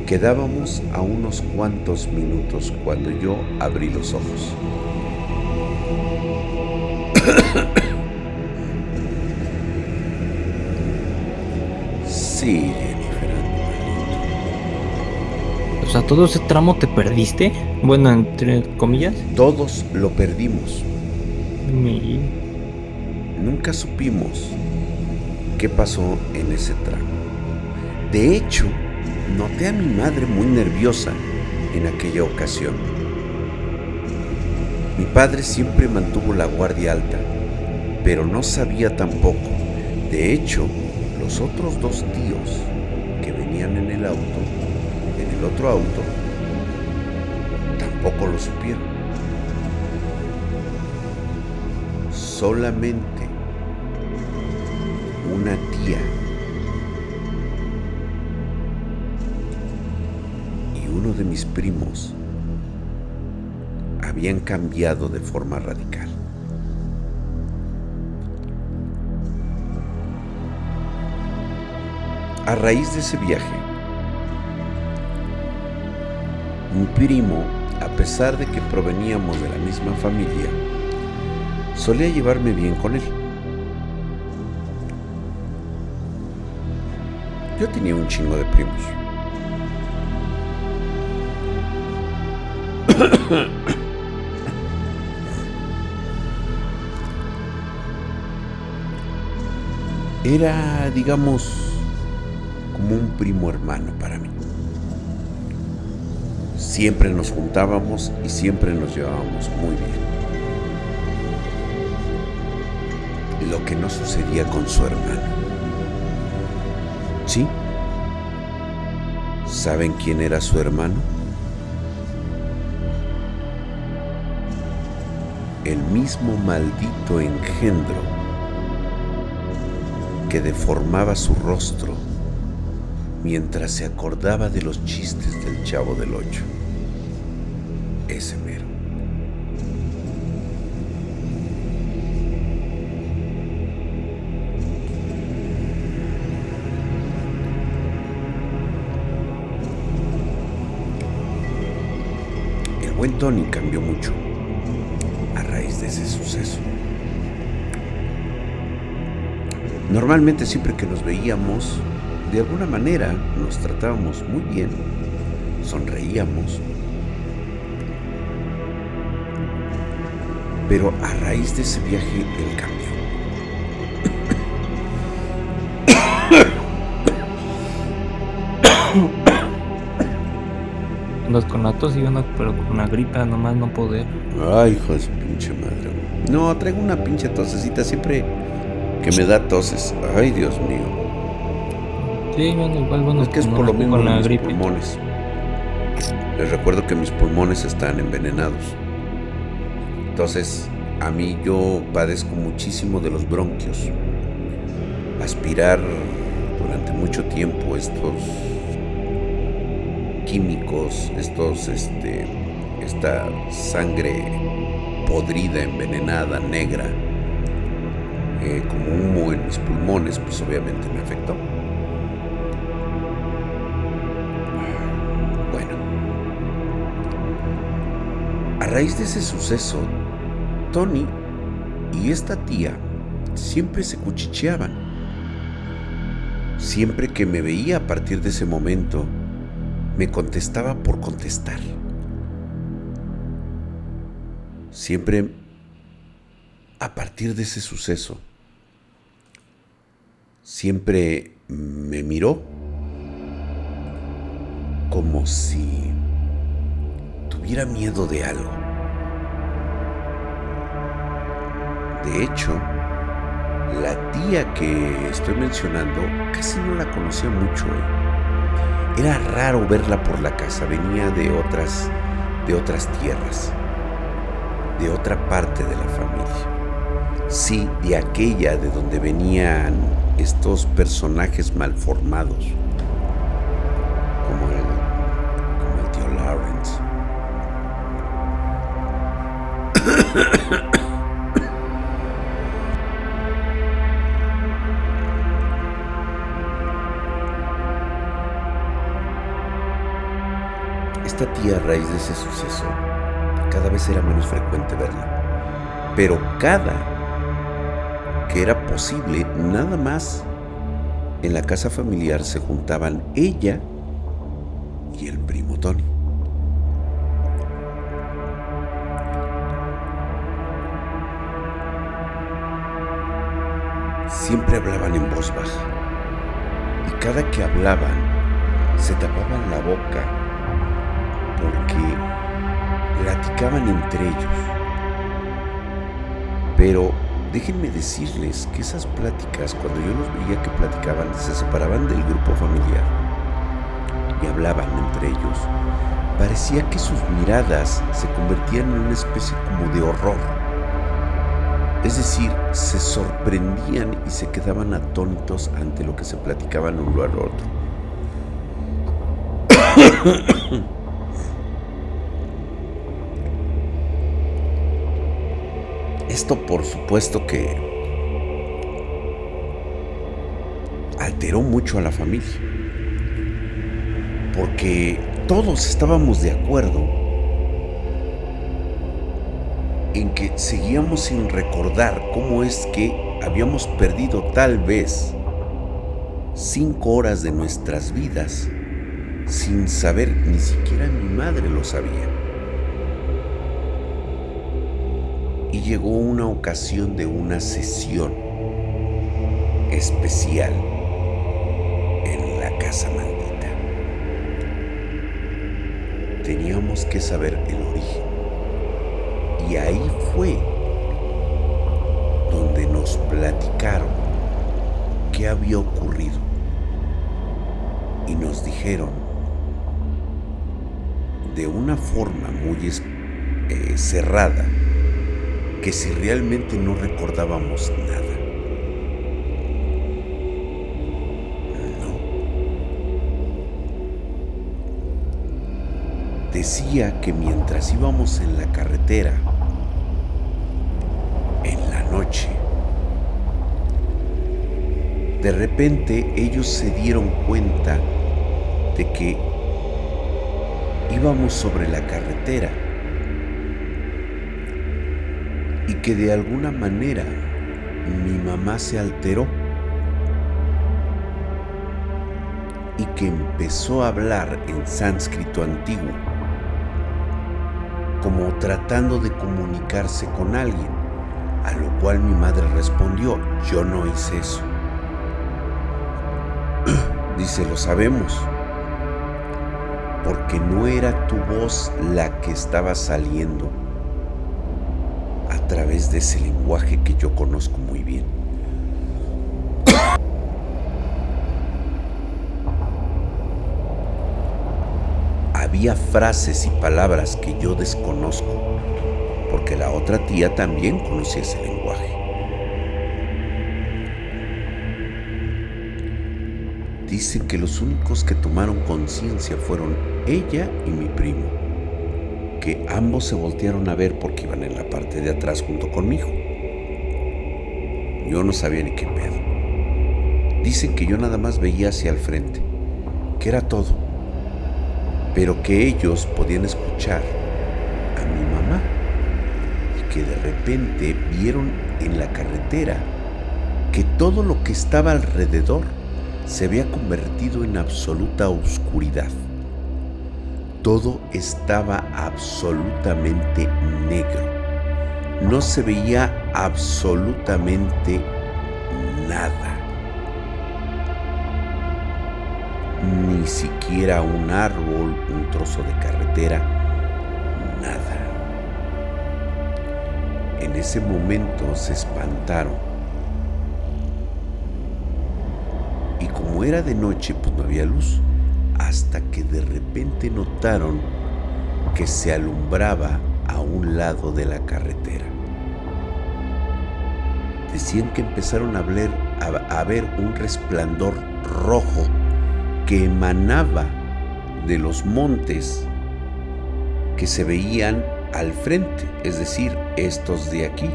Quedábamos 0.09 0.83
a 0.93 1.03
unos 1.03 1.41
cuantos 1.55 2.09
minutos 2.09 2.73
cuando 2.85 3.13
yo 3.13 3.37
abrí 3.61 3.91
los 3.91 4.15
ojos. 4.15 4.53
sí, 12.09 12.73
Jennifer. 12.77 13.31
O 15.87 15.89
sea, 15.89 16.03
todo 16.03 16.25
ese 16.25 16.41
tramo 16.41 16.75
te 16.75 16.89
perdiste. 16.89 17.53
Bueno, 17.85 18.11
entre 18.11 18.65
comillas. 18.79 19.15
Todos 19.37 19.85
lo 19.95 20.11
perdimos. 20.11 20.83
Nunca 23.43 23.73
supimos 23.73 24.51
qué 25.59 25.69
pasó 25.69 26.19
en 26.35 26.53
ese 26.53 26.75
tramo. 26.75 27.07
De 28.13 28.37
hecho, 28.37 28.67
noté 29.37 29.69
a 29.69 29.73
mi 29.73 29.87
madre 29.95 30.27
muy 30.27 30.47
nerviosa 30.47 31.13
en 31.75 31.87
aquella 31.87 32.25
ocasión 32.25 32.75
Mi 34.99 35.05
padre 35.05 35.43
siempre 35.43 35.87
mantuvo 35.87 36.35
la 36.35 36.47
guardia 36.47 36.93
alta, 36.93 37.19
pero 38.03 38.27
no 38.27 38.43
sabía 38.43 38.97
tampoco. 38.97 39.49
De 40.11 40.33
hecho, 40.33 40.67
los 41.21 41.41
otros 41.41 41.81
dos 41.81 42.05
tíos 42.13 42.61
que 43.23 43.31
venían 43.31 43.77
en 43.77 43.91
el 43.91 44.05
auto, 44.07 44.41
en 45.19 45.39
el 45.39 45.45
otro 45.45 45.69
auto, 45.69 46.03
tampoco 47.79 48.27
lo 48.27 48.39
supieron. 48.39 48.83
Solamente 52.13 53.18
una 55.41 55.57
tía 55.71 55.99
y 60.75 60.89
uno 60.89 61.13
de 61.13 61.23
mis 61.23 61.45
primos 61.45 62.13
habían 64.03 64.41
cambiado 64.41 65.09
de 65.09 65.21
forma 65.21 65.61
radical. 65.61 66.09
A 72.47 72.55
raíz 72.57 72.93
de 72.95 73.01
ese 73.01 73.17
viaje, 73.19 73.45
mi 76.77 76.87
primo, 76.97 77.45
a 77.81 77.89
pesar 77.97 78.37
de 78.37 78.47
que 78.47 78.61
proveníamos 78.73 79.41
de 79.41 79.49
la 79.49 79.59
misma 79.59 79.93
familia, 79.97 80.51
solía 81.77 82.09
llevarme 82.09 82.53
bien 82.53 82.75
con 82.75 82.97
él. 82.97 83.18
Yo 87.59 87.69
tenía 87.71 87.97
un 87.97 88.07
chingo 88.07 88.37
de 88.37 88.45
primos. 88.45 88.81
Era, 100.25 100.91
digamos, 100.91 101.73
como 102.77 102.95
un 102.95 103.09
primo 103.19 103.51
hermano 103.51 103.91
para 103.99 104.19
mí. 104.19 104.29
Siempre 106.57 107.11
nos 107.11 107.33
juntábamos 107.33 108.13
y 108.25 108.29
siempre 108.29 108.73
nos 108.73 108.95
llevábamos 108.95 109.51
muy 109.61 109.75
bien. 109.75 109.99
Lo 113.51 113.65
que 113.65 113.75
no 113.75 113.91
sucedía 113.91 114.45
con 114.45 114.69
su 114.69 114.87
hermano. 114.87 115.48
¿Saben 119.69 119.93
quién 120.03 120.23
era 120.23 120.41
su 120.41 120.59
hermano? 120.59 120.95
El 125.67 125.77
mismo 125.93 126.39
maldito 126.39 127.21
engendro 127.21 128.01
que 130.31 130.41
deformaba 130.41 131.15
su 131.15 131.35
rostro 131.35 131.93
mientras 133.23 133.73
se 133.73 133.85
acordaba 133.85 134.49
de 134.49 134.63
los 134.63 134.83
chistes 134.87 135.35
del 135.45 135.63
chavo 135.65 135.95
del 135.97 136.15
ocho. 136.15 136.45
Ese 138.09 138.39
mero. 138.39 138.78
Tony 153.19 153.43
cambió 153.51 153.81
mucho 153.81 154.13
a 155.35 155.43
raíz 155.43 155.81
de 155.81 155.89
ese 155.89 156.07
suceso. 156.07 156.61
Normalmente 159.93 160.47
siempre 160.47 160.75
que 160.75 160.87
nos 160.87 161.05
veíamos, 161.05 161.81
de 162.31 162.41
alguna 162.41 162.67
manera 162.67 163.13
nos 163.37 163.59
tratábamos 163.59 164.23
muy 164.29 164.43
bien, 164.55 164.71
sonreíamos. 165.65 166.61
Pero 170.69 170.93
a 171.03 171.15
raíz 171.15 171.57
de 171.57 171.63
ese 171.63 171.81
viaje 171.81 172.21
él 172.21 172.57
cambió. 172.57 172.88
Andas 181.29 181.45
con 181.45 181.63
la 181.63 181.75
tos 181.75 181.95
y 181.95 182.01
uno, 182.01 182.25
pero 182.39 182.57
con 182.57 182.69
una 182.69 182.87
gripa 182.87 183.23
nomás 183.27 183.55
no 183.55 183.71
poder. 183.75 184.07
Ay, 184.51 184.73
hijo 184.73 184.95
de 184.95 185.01
su 185.01 185.11
pinche 185.11 185.53
madre. 185.53 185.91
No, 186.31 186.57
traigo 186.57 186.81
una 186.81 186.97
pinche 187.05 187.29
tosecita 187.29 187.85
siempre 187.85 188.25
que 189.03 189.13
me 189.13 189.27
da 189.27 189.39
toses. 189.47 189.95
Ay, 190.17 190.31
Dios 190.31 190.59
mío. 190.61 190.81
Sí, 192.35 192.55
bueno, 192.57 192.81
igual 192.81 193.03
bueno. 193.03 193.23
Es 193.25 193.29
que 193.29 193.41
es 193.41 193.47
por 193.47 193.67
lo 193.67 193.75
mismo 193.75 193.97
con 193.97 194.07
la 194.07 194.17
mis 194.17 194.25
gripe. 194.25 194.45
pulmones. 194.45 194.99
Les 196.39 196.51
recuerdo 196.51 196.87
que 196.87 196.95
mis 196.95 197.11
pulmones 197.11 197.63
están 197.67 198.01
envenenados. 198.01 198.75
Entonces, 200.09 200.67
a 201.01 201.11
mí 201.11 201.37
yo 201.45 201.83
padezco 201.93 202.35
muchísimo 202.35 203.01
de 203.01 203.11
los 203.11 203.29
bronquios. 203.29 203.91
Aspirar 205.23 205.79
durante 206.59 206.93
mucho 206.93 207.23
tiempo 207.25 207.77
estos 207.77 208.15
químicos, 210.29 211.11
estos, 211.17 211.69
este, 211.69 212.27
esta 212.85 213.29
sangre 213.51 214.23
podrida, 215.07 215.63
envenenada, 215.63 216.39
negra, 216.39 216.85
eh, 218.43 218.63
como 218.69 218.85
humo 218.85 219.33
en 219.33 219.47
mis 219.47 219.59
pulmones, 219.59 220.19
pues 220.19 220.43
obviamente 220.43 220.87
me 220.93 221.01
afectó. 221.01 221.35
Bueno, 225.51 225.71
a 228.61 228.67
raíz 228.67 228.99
de 228.99 229.05
ese 229.05 229.23
suceso, 229.23 229.79
Tony 230.73 231.07
y 231.95 232.11
esta 232.11 232.37
tía 232.45 232.77
siempre 233.33 233.83
se 233.83 233.97
cuchicheaban. 233.97 234.87
Siempre 236.59 237.09
que 237.09 237.25
me 237.25 237.41
veía 237.41 237.79
a 237.79 237.87
partir 237.87 238.21
de 238.21 238.29
ese 238.29 238.45
momento, 238.45 239.07
me 239.99 240.09
contestaba 240.09 240.77
por 240.77 241.01
contestar. 241.01 241.59
Siempre 244.71 245.35
a 246.79 246.95
partir 246.95 247.35
de 247.35 247.43
ese 247.43 247.61
suceso, 247.61 248.21
siempre 250.45 251.33
me 251.49 252.05
miró 252.05 252.41
como 254.89 255.27
si 255.27 255.91
tuviera 257.29 257.67
miedo 257.67 258.07
de 258.07 258.25
algo. 258.25 258.53
De 262.05 262.23
hecho, 262.23 262.55
la 263.83 264.13
tía 264.13 264.55
que 264.55 265.09
estoy 265.09 265.35
mencionando 265.35 266.01
casi 266.33 266.61
no 266.61 266.77
la 266.77 266.89
conocía 266.93 267.29
mucho. 267.29 267.67
¿eh? 267.67 267.98
Era 268.99 269.17
raro 269.33 269.65
verla 269.65 270.03
por 270.03 270.19
la 270.19 270.37
casa, 270.37 270.65
venía 270.65 271.09
de 271.11 271.31
otras, 271.31 271.89
de 272.49 272.55
otras 272.55 272.89
tierras, 272.99 273.53
de 274.81 274.91
otra 274.91 275.17
parte 275.29 275.63
de 275.63 275.77
la 275.77 275.85
familia. 275.85 277.29
Sí, 277.29 277.69
de 277.85 277.97
aquella 277.97 278.57
de 278.57 278.69
donde 278.69 278.99
venían 278.99 279.75
estos 280.19 280.67
personajes 280.67 281.55
malformados, 281.55 282.45
como 284.27 284.49
el, 284.51 284.65
como 285.61 285.79
el 285.81 285.91
tío 285.93 286.09
Lawrence. 286.17 286.73
Esta 301.19 301.33
tía 301.33 301.57
a 301.57 301.59
raíz 301.59 301.91
de 301.91 301.97
ese 301.97 302.15
suceso, 302.15 302.63
cada 303.51 303.69
vez 303.69 303.89
era 303.89 304.01
menos 304.01 304.25
frecuente 304.25 304.77
verla. 304.77 305.93
Pero 305.97 306.17
cada 306.39 308.29
que 308.33 308.41
era 308.41 308.65
posible, 308.67 309.27
nada 309.37 309.77
más 309.77 310.23
en 311.25 311.35
la 311.35 311.43
casa 311.43 311.71
familiar 311.71 312.23
se 312.23 312.39
juntaban 312.39 313.03
ella 313.17 313.59
y 314.97 315.09
el 315.09 315.19
primo 315.19 315.59
Tony. 315.59 315.83
Siempre 324.09 324.59
hablaban 324.59 324.95
en 324.95 325.13
voz 325.13 325.35
baja 325.35 325.67
y 326.87 326.93
cada 327.03 327.29
que 327.33 327.43
hablaban 327.43 327.97
se 328.77 328.95
tapaban 328.95 329.51
la 329.51 329.59
boca 329.59 330.18
platicaban 333.03 333.69
entre 333.69 334.09
ellos 334.09 334.39
Pero 336.57 336.91
déjenme 337.33 337.69
decirles 337.71 338.49
que 338.55 338.63
esas 338.63 338.87
pláticas, 338.87 339.55
cuando 339.55 339.81
yo 339.81 339.95
los 339.95 340.27
veía 340.27 340.43
que 340.43 340.51
platicaban, 340.51 341.09
se 341.15 341.35
separaban 341.35 341.89
del 341.89 342.03
grupo 342.05 342.33
familiar 342.35 342.85
y 344.21 344.27
hablaban 344.27 344.67
entre 344.87 345.11
ellos, 345.11 345.39
parecía 346.19 346.69
que 346.71 346.79
sus 346.79 346.99
miradas 347.21 347.83
se 347.93 348.09
convertían 348.15 348.73
en 348.73 348.81
una 348.81 348.93
especie 348.93 349.37
como 349.49 349.73
de 349.73 349.81
horror 349.81 350.39
es 351.85 351.97
decir, 351.97 352.31
se 352.53 352.79
sorprendían 352.81 353.97
y 354.07 354.11
se 354.11 354.29
quedaban 354.31 354.75
atónitos 354.75 355.51
ante 355.57 355.85
lo 355.85 355.95
que 355.95 356.05
se 356.05 356.17
platicaban 356.17 356.79
uno 356.81 357.03
al 357.03 357.11
otro. 357.11 357.47
Esto 366.19 366.35
por 366.35 366.65
supuesto 366.65 367.29
que 367.29 367.47
alteró 370.99 371.43
mucho 371.43 371.79
a 371.79 371.81
la 371.81 371.93
familia, 371.93 372.27
porque 374.37 374.99
todos 375.29 375.71
estábamos 375.71 376.21
de 376.21 376.33
acuerdo 376.33 376.81
en 379.95 380.11
que 380.13 380.33
seguíamos 380.35 381.05
sin 381.05 381.29
recordar 381.29 382.03
cómo 382.13 382.43
es 382.43 382.67
que 382.75 383.21
habíamos 383.23 383.69
perdido 383.79 384.25
tal 384.35 384.59
vez 384.59 385.15
cinco 386.35 386.95
horas 386.95 387.23
de 387.23 387.31
nuestras 387.31 387.93
vidas 387.93 388.49
sin 389.27 389.69
saber, 389.69 390.09
ni 390.27 390.41
siquiera 390.41 390.89
mi 390.89 391.15
madre 391.15 391.49
lo 391.49 391.63
sabía. 391.63 392.18
Llegó 395.69 395.91
una 395.91 396.27
ocasión 396.27 396.97
de 396.97 397.05
una 397.05 397.41
sesión 397.41 398.15
especial 399.71 400.51
en 402.07 402.41
la 402.41 402.57
casa 402.57 402.89
maldita. 402.89 403.49
Teníamos 406.25 406.87
que 406.87 407.03
saber 407.03 407.39
el 407.49 407.61
origen 407.67 408.03
y 409.51 409.57
ahí 409.57 409.91
fue 410.15 410.39
donde 412.33 412.67
nos 412.67 412.97
platicaron 413.11 413.91
qué 415.13 415.29
había 415.29 415.59
ocurrido. 415.59 416.17
Y 418.07 418.15
nos 418.15 418.43
dijeron 418.43 418.89
de 421.37 421.47
una 421.47 421.77
forma 421.77 422.31
muy 422.31 422.57
eh, 423.51 423.77
cerrada 423.77 424.47
que 425.63 425.73
si 425.73 425.91
realmente 425.91 426.57
no 426.57 426.75
recordábamos 426.75 427.73
nada. 427.87 428.05
decía 436.33 437.01
que 437.01 437.13
mientras 437.13 437.73
íbamos 437.73 438.21
en 438.21 438.37
la 438.37 438.53
carretera 438.53 439.13
noche. 441.91 442.29
De 445.23 445.33
repente 445.33 446.13
ellos 446.17 446.47
se 446.47 446.71
dieron 446.71 447.09
cuenta 447.27 447.79
de 448.77 448.93
que 448.93 449.17
íbamos 450.95 451.33
sobre 451.33 451.69
la 451.69 451.85
carretera 451.87 452.51
que 455.83 455.95
de 455.95 456.13
alguna 456.13 456.51
manera 456.51 457.05
mi 458.05 458.19
mamá 458.19 458.59
se 458.59 458.79
alteró 458.79 459.27
y 462.77 462.85
que 462.97 463.09
empezó 463.09 463.85
a 463.85 463.89
hablar 463.89 464.39
en 464.47 464.67
sánscrito 464.67 465.43
antiguo, 465.43 465.91
como 468.03 468.29
tratando 468.39 468.99
de 468.99 469.13
comunicarse 469.13 470.07
con 470.17 470.35
alguien. 470.37 470.79
A 471.45 471.53
lo 471.53 471.71
cual 471.81 472.01
mi 472.01 472.15
madre 472.15 472.47
respondió, 472.55 473.19
yo 473.51 473.65
no 473.65 473.87
hice 473.87 474.19
eso. 474.19 474.43
Dice, 477.17 477.45
lo 477.49 477.57
sabemos, 477.57 478.21
porque 480.05 480.39
no 480.41 480.67
era 480.67 481.07
tu 481.07 481.17
voz 481.17 481.73
la 481.95 482.21
que 482.21 482.33
estaba 482.33 482.75
saliendo 482.75 483.51
a 485.49 485.55
través 485.55 485.91
de 485.91 485.97
ese 485.97 486.21
lenguaje 486.21 486.79
que 486.85 486.95
yo 486.97 487.15
conozco 487.15 487.57
muy 487.57 487.83
bien. 487.83 488.05
Había 495.33 495.75
frases 495.75 496.45
y 496.45 496.51
palabras 496.61 497.17
que 497.17 497.35
yo 497.41 497.55
desconozco 497.55 498.61
porque 499.31 499.57
la 499.57 499.71
otra 499.71 500.05
tía 500.05 500.35
también 500.35 500.81
conocía 500.81 501.23
ese 501.23 501.41
lenguaje. 501.43 501.97
Dicen 506.91 507.27
que 507.27 507.39
los 507.39 507.63
únicos 507.63 508.05
que 508.05 508.15
tomaron 508.15 508.61
conciencia 508.65 509.39
fueron 509.39 509.75
ella 510.07 510.51
y 510.67 510.71
mi 510.71 510.89
primo, 510.91 511.38
que 512.49 512.67
ambos 512.71 513.05
se 513.05 513.15
voltearon 513.15 513.69
a 513.69 513.75
ver 513.75 513.99
porque 513.99 514.25
iban 514.25 514.43
en 514.43 514.55
la 514.55 514.65
parte 514.71 515.03
de 515.03 515.11
atrás 515.11 515.43
junto 515.43 515.71
conmigo. 515.71 516.09
Yo 518.09 518.25
no 518.25 518.33
sabía 518.33 518.63
ni 518.63 518.71
qué 518.71 518.87
pedo. 518.87 520.43
Dicen 520.43 520.75
que 520.75 520.87
yo 520.87 520.97
nada 520.97 521.19
más 521.19 521.39
veía 521.39 521.69
hacia 521.69 521.91
el 521.91 521.99
frente, 521.99 522.41
que 523.21 523.29
era 523.29 523.43
todo, 523.43 523.77
pero 525.15 525.43
que 525.43 525.67
ellos 525.67 526.07
podían 526.07 526.47
escuchar 526.47 527.03
de 530.03 530.17
repente 530.17 530.95
vieron 531.11 531.51
en 531.81 531.99
la 531.99 532.13
carretera 532.13 532.77
que 533.73 533.85
todo 533.85 534.23
lo 534.23 534.43
que 534.43 534.53
estaba 534.53 534.93
alrededor 534.93 535.63
se 536.27 536.45
había 536.45 536.71
convertido 536.71 537.45
en 537.45 537.57
absoluta 537.57 538.29
oscuridad. 538.29 539.11
Todo 540.63 541.01
estaba 541.13 541.85
absolutamente 541.95 543.49
negro. 543.89 544.21
No 545.23 545.41
se 545.41 545.63
veía 545.63 546.31
absolutamente 546.35 548.01
nada. 549.09 549.57
Ni 553.09 553.27
siquiera 553.27 554.03
un 554.03 554.31
árbol, 554.31 554.97
un 555.11 555.31
trozo 555.31 555.63
de 555.63 555.73
carretera, 555.79 556.39
nada. 557.61 557.97
En 560.41 560.55
ese 560.57 560.81
momento 560.81 561.55
se 561.55 561.73
espantaron. 561.73 562.55
Y 566.01 566.07
como 566.07 566.45
era 566.45 566.63
de 566.63 566.75
noche, 566.75 567.15
pues 567.15 567.35
no 567.35 567.43
había 567.43 567.65
luz, 567.65 568.01
hasta 568.69 569.01
que 569.11 569.25
de 569.25 569.41
repente 569.41 570.11
notaron 570.11 570.79
que 571.75 571.87
se 571.87 572.13
alumbraba 572.13 573.01
a 573.27 573.41
un 573.41 573.79
lado 573.79 574.13
de 574.13 574.27
la 574.27 574.45
carretera. 574.45 575.07
Decían 577.51 577.91
que 577.95 578.03
empezaron 578.03 578.57
a 578.57 578.61
ver, 578.61 578.91
a, 579.21 579.65
ver 579.65 579.85
un 579.99 580.15
resplandor 580.15 580.93
rojo 581.47 581.87
que 582.67 582.85
emanaba 582.85 583.65
de 584.47 584.59
los 584.59 584.85
montes 584.85 585.67
que 586.99 587.07
se 587.07 587.25
veían 587.25 587.83
al 588.13 588.35
frente, 588.35 588.85
es 589.03 589.19
decir, 589.19 589.57
estos 589.79 590.31
de 590.31 590.45
aquí. 590.45 590.71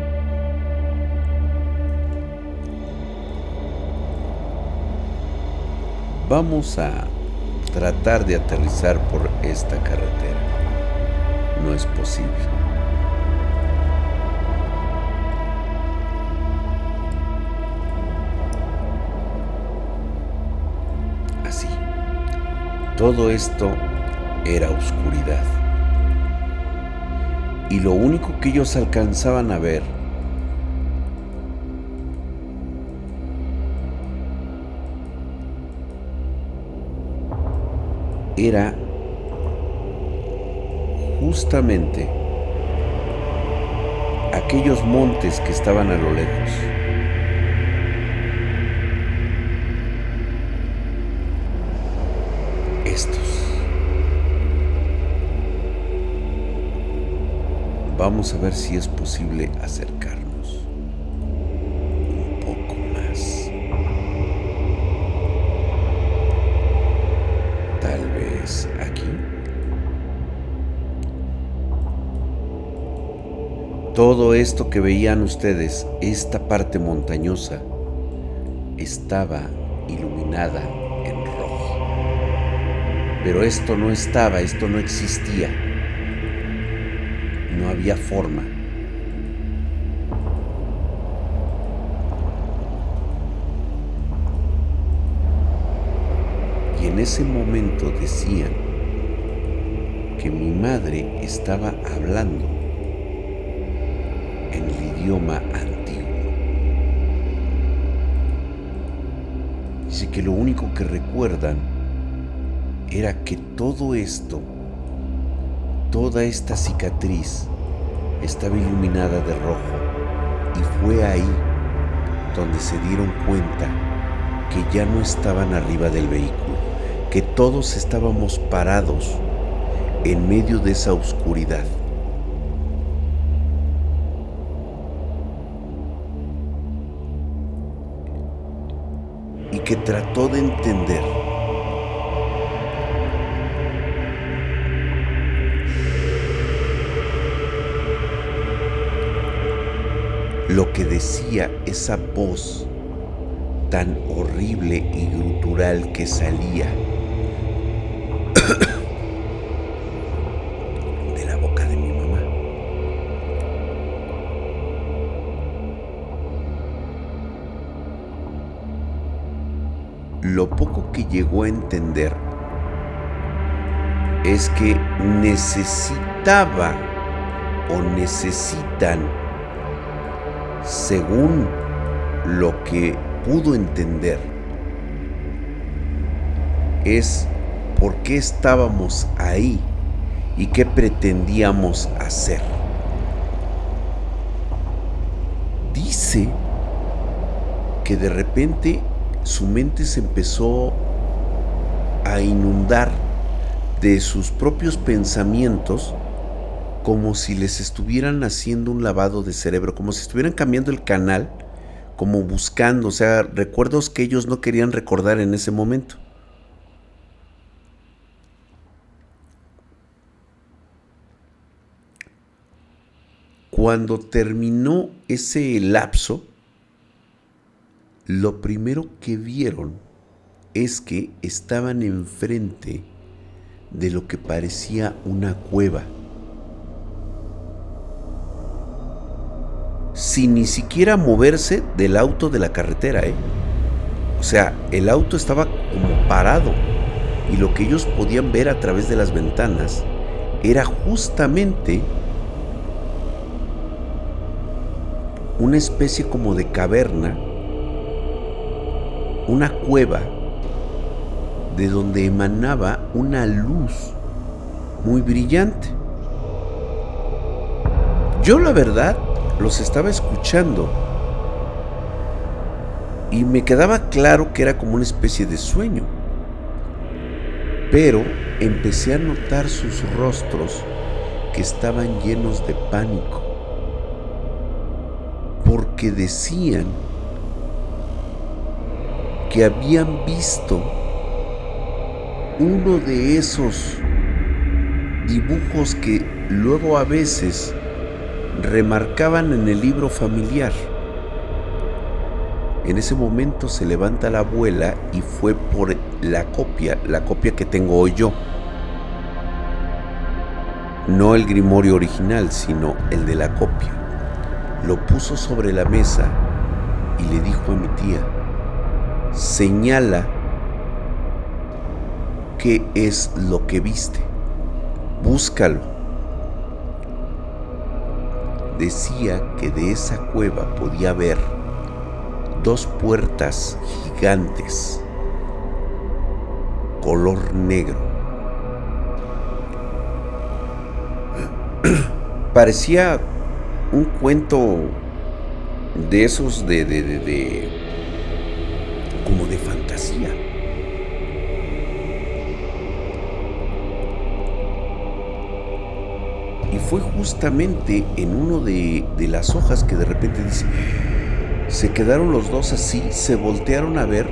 Vamos 6.27 6.79
a 6.79 7.05
tratar 7.73 8.25
de 8.25 8.35
aterrizar 8.35 8.99
por 9.09 9.29
esta 9.41 9.77
carretera. 9.83 10.39
No 11.63 11.73
es 11.73 11.85
posible. 11.87 12.29
Así. 21.45 21.67
Todo 22.97 23.29
esto 23.29 23.71
era 24.45 24.69
oscuridad 24.69 25.43
y 27.69 27.79
lo 27.79 27.93
único 27.93 28.39
que 28.39 28.49
ellos 28.49 28.75
alcanzaban 28.75 29.51
a 29.51 29.57
ver 29.57 29.81
era 38.37 38.73
aquellos 44.33 44.83
montes 44.83 45.39
que 45.41 45.51
estaban 45.51 45.91
a 45.91 45.97
lo 45.97 46.13
lejos. 46.13 46.49
Estos. 52.85 53.43
Vamos 57.97 58.33
a 58.33 58.37
ver 58.37 58.53
si 58.53 58.75
es 58.75 58.87
posible 58.87 59.49
acercarnos 59.61 60.22
Todo 73.95 74.33
esto 74.33 74.71
que 74.71 74.79
veían 74.79 75.21
ustedes, 75.21 75.85
esta 76.01 76.47
parte 76.47 76.79
montañosa, 76.79 77.61
estaba 78.75 79.43
iluminada 79.87 80.63
en 81.05 81.23
rojo. 81.23 81.77
Pero 83.23 83.43
esto 83.43 83.77
no 83.77 83.91
estaba, 83.91 84.41
esto 84.41 84.67
no 84.67 84.79
existía. 84.79 85.47
No 87.55 87.69
había 87.69 87.95
forma. 87.95 88.41
Y 96.81 96.87
en 96.87 96.97
ese 96.97 97.23
momento 97.23 97.91
decían 97.91 98.53
que 100.19 100.31
mi 100.31 100.49
madre 100.49 101.23
estaba 101.23 101.75
hablando 101.95 102.62
idioma 105.03 105.41
antiguo. 105.53 106.09
Dice 109.87 110.09
que 110.09 110.21
lo 110.21 110.31
único 110.31 110.73
que 110.73 110.83
recuerdan 110.83 111.57
era 112.89 113.23
que 113.23 113.37
todo 113.37 113.95
esto 113.95 114.41
Toda 115.93 116.23
esta 116.23 116.57
cicatriz 116.57 117.45
estaba 118.23 118.57
iluminada 118.57 119.19
de 119.19 119.35
rojo 119.35 119.75
y 120.59 120.83
fue 120.83 121.05
ahí 121.05 121.23
donde 122.35 122.59
se 122.59 122.79
dieron 122.79 123.13
cuenta 123.27 123.69
que 124.49 124.75
ya 124.75 124.87
no 124.87 125.01
estaban 125.01 125.53
arriba 125.53 125.91
del 125.91 126.07
vehículo, 126.07 126.57
que 127.11 127.21
todos 127.21 127.77
estábamos 127.77 128.39
parados 128.39 129.19
en 130.03 130.27
medio 130.27 130.57
de 130.57 130.71
esa 130.71 130.93
oscuridad. 130.93 131.65
Que 139.63 139.75
trató 139.77 140.27
de 140.27 140.39
entender. 140.39 141.03
Lo 150.49 150.71
que 150.73 150.83
decía 150.83 151.49
esa 151.65 151.95
voz 151.95 152.67
tan 153.69 153.97
horrible 154.09 154.77
y 154.93 155.07
grutural 155.07 155.91
que 155.93 156.05
salía 156.05 156.67
que 170.93 171.03
llegó 171.05 171.43
a 171.43 171.49
entender 171.49 172.15
es 174.23 174.49
que 174.51 174.77
necesitaba 175.21 176.73
o 177.69 177.81
necesitan 177.81 178.99
según 180.63 181.45
lo 182.25 182.63
que 182.63 182.95
pudo 183.25 183.53
entender, 183.53 184.19
es 186.85 187.27
por 187.79 187.95
qué 187.97 188.17
estábamos 188.17 189.07
ahí 189.17 189.59
y 190.37 190.47
qué 190.47 190.65
pretendíamos 190.65 191.89
hacer. 191.99 192.41
Dice 195.73 196.29
que 197.83 197.97
de 197.97 198.09
repente 198.09 198.81
su 199.23 199.47
mente 199.47 199.85
se 199.85 199.99
empezó 199.99 200.73
a 202.13 202.21
inundar 202.21 202.91
de 203.81 203.99
sus 203.99 204.31
propios 204.31 204.77
pensamientos 204.77 205.93
como 206.83 207.15
si 207.15 207.35
les 207.35 207.59
estuvieran 207.59 208.23
haciendo 208.23 208.71
un 208.71 208.83
lavado 208.83 209.23
de 209.23 209.33
cerebro, 209.33 209.73
como 209.73 209.91
si 209.91 210.01
estuvieran 210.01 210.33
cambiando 210.33 210.69
el 210.69 210.83
canal, 210.83 211.29
como 211.95 212.21
buscando, 212.23 212.89
o 212.89 212.91
sea, 212.91 213.23
recuerdos 213.23 213.89
que 213.89 214.03
ellos 214.03 214.27
no 214.27 214.41
querían 214.41 214.71
recordar 214.71 215.19
en 215.19 215.33
ese 215.33 215.51
momento. 215.51 215.95
Cuando 223.49 223.99
terminó 223.99 224.89
ese 225.07 225.59
lapso, 225.59 226.25
lo 228.05 228.41
primero 228.41 228.87
que 228.99 229.15
vieron 229.15 229.92
es 230.53 230.81
que 230.81 231.09
estaban 231.21 231.81
enfrente 231.81 232.83
de 233.71 233.89
lo 233.89 234.07
que 234.07 234.17
parecía 234.17 234.95
una 235.05 235.35
cueva. 235.35 235.83
sin 239.93 240.33
ni 240.33 240.45
siquiera 240.45 240.97
moverse 240.97 241.61
del 241.77 241.97
auto 241.97 242.29
de 242.29 242.39
la 242.39 242.51
carretera, 242.51 243.01
¿eh? 243.01 243.13
O 244.19 244.23
sea, 244.23 244.53
el 244.71 244.89
auto 244.89 245.15
estaba 245.15 245.45
como 245.45 246.07
parado 246.07 246.51
y 247.31 247.37
lo 247.37 247.53
que 247.53 247.63
ellos 247.63 247.85
podían 247.97 248.31
ver 248.31 248.49
a 248.49 248.59
través 248.59 248.89
de 248.89 248.95
las 248.95 249.13
ventanas 249.13 249.83
era 250.41 250.65
justamente 250.65 251.81
una 255.39 255.57
especie 255.57 256.05
como 256.05 256.35
de 256.35 256.51
caverna, 256.51 257.17
una 259.27 259.51
cueva 259.51 260.01
de 261.55 261.67
donde 261.69 262.05
emanaba 262.05 262.79
una 262.93 263.25
luz 263.25 263.93
muy 264.83 265.01
brillante. 265.01 265.69
Yo 268.23 268.39
la 268.39 268.51
verdad 268.51 268.97
los 269.39 269.59
estaba 269.59 269.89
escuchando 269.89 270.69
y 273.11 273.23
me 273.23 273.43
quedaba 273.43 273.89
claro 273.89 274.33
que 274.33 274.41
era 274.41 274.57
como 274.57 274.73
una 274.73 274.83
especie 274.83 275.25
de 275.25 275.37
sueño. 275.37 275.83
Pero 277.71 278.03
empecé 278.39 278.93
a 278.93 278.97
notar 278.97 279.49
sus 279.49 279.83
rostros 279.95 280.63
que 281.33 281.41
estaban 281.41 281.99
llenos 282.01 282.45
de 282.47 282.53
pánico, 282.71 283.21
porque 285.45 285.91
decían 285.91 286.65
que 289.31 289.43
habían 289.45 290.05
visto 290.05 290.61
uno 292.39 292.79
de 292.79 293.17
esos 293.17 293.77
dibujos 295.07 295.75
que 295.75 296.03
luego 296.29 296.77
a 296.77 296.83
veces 296.83 297.53
remarcaban 298.41 299.33
en 299.33 299.47
el 299.47 299.61
libro 299.61 299.89
familiar. 299.89 300.51
En 302.65 302.77
ese 302.77 302.95
momento 302.95 303.47
se 303.49 303.65
levanta 303.65 304.09
la 304.09 304.19
abuela 304.19 304.73
y 304.93 305.01
fue 305.01 305.35
por 305.35 305.75
la 306.01 306.25
copia, 306.25 306.77
la 306.87 307.05
copia 307.05 307.35
que 307.35 307.45
tengo 307.45 307.77
hoy 307.77 307.93
yo. 307.93 308.11
No 310.87 311.15
el 311.15 311.25
grimorio 311.25 311.75
original, 311.75 312.31
sino 312.31 312.75
el 312.89 313.05
de 313.05 313.15
la 313.15 313.35
copia. 313.35 313.71
Lo 314.65 314.83
puso 314.85 315.15
sobre 315.17 315.53
la 315.53 315.65
mesa 315.65 316.07
y 316.97 317.13
le 317.13 317.21
dijo 317.21 317.51
a 317.51 317.55
mi 317.55 317.67
tía, 317.69 317.99
señala 319.11 320.07
qué 322.43 322.61
es 322.75 323.09
lo 323.17 323.47
que 323.47 323.61
viste, 323.61 324.01
búscalo 325.01 325.73
decía 328.57 329.21
que 329.39 329.49
de 329.49 329.71
esa 329.71 329.97
cueva 329.97 330.53
podía 330.55 330.93
ver 330.93 331.17
dos 332.43 332.65
puertas 332.65 333.57
gigantes, 333.83 334.81
color 336.81 337.33
negro. 337.33 337.75
Parecía 342.33 342.99
un 343.71 343.85
cuento 343.85 344.57
de 345.89 346.03
esos 346.03 346.45
de, 346.45 346.65
de, 346.65 346.83
de, 346.83 346.99
de 346.99 347.49
como 349.05 349.25
de 349.25 349.37
fantasía. 349.37 350.32
Fue 356.69 356.79
justamente 356.79 357.85
en 357.97 358.15
uno 358.15 358.39
de, 358.39 358.85
de, 358.97 359.07
las 359.07 359.35
hojas 359.35 359.63
que 359.63 359.75
de 359.75 359.85
repente 359.85 360.23
dice, 360.23 360.45
se 361.47 361.71
quedaron 361.71 362.11
los 362.11 362.31
dos 362.31 362.53
así, 362.53 362.83
se 362.91 363.15
voltearon 363.15 363.77
a 363.77 363.85
ver 363.85 364.07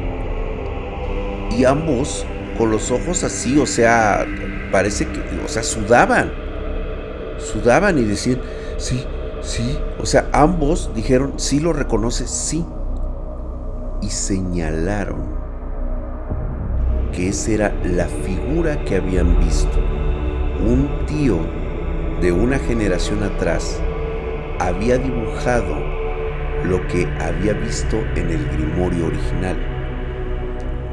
y 1.58 1.66
ambos 1.66 2.26
con 2.58 2.72
los 2.72 2.92
ojos 2.92 3.24
así, 3.24 3.58
o 3.60 3.66
sea, 3.66 4.26
parece 4.72 5.08
que, 5.08 5.20
o 5.44 5.48
sea, 5.48 5.64
sudaban, 5.64 6.32
sudaban 7.40 7.98
y 7.98 8.04
decían, 8.04 8.42
sí, 8.78 9.04
sí, 9.42 9.78
o 10.00 10.06
sea, 10.06 10.30
ambos 10.32 10.92
dijeron, 10.96 11.34
sí 11.38 11.60
lo 11.60 11.74
reconoce, 11.74 12.28
sí, 12.28 12.66
y 14.02 14.10
señalaron 14.10 15.42
que 17.12 17.30
esa 17.30 17.52
era 17.52 17.76
la 17.84 18.08
figura 18.08 18.84
que 18.86 18.96
habían 18.96 19.40
visto. 19.40 19.78
Un 20.66 21.06
tío 21.08 21.40
de 22.22 22.32
una 22.32 22.60
generación 22.60 23.24
atrás 23.24 23.82
había 24.60 25.00
dibujado 25.00 25.76
lo 26.64 26.88
que 26.88 27.08
había 27.20 27.54
visto 27.54 27.98
en 28.16 28.30
el 28.30 28.48
grimorio 28.50 29.08
original. 29.08 29.58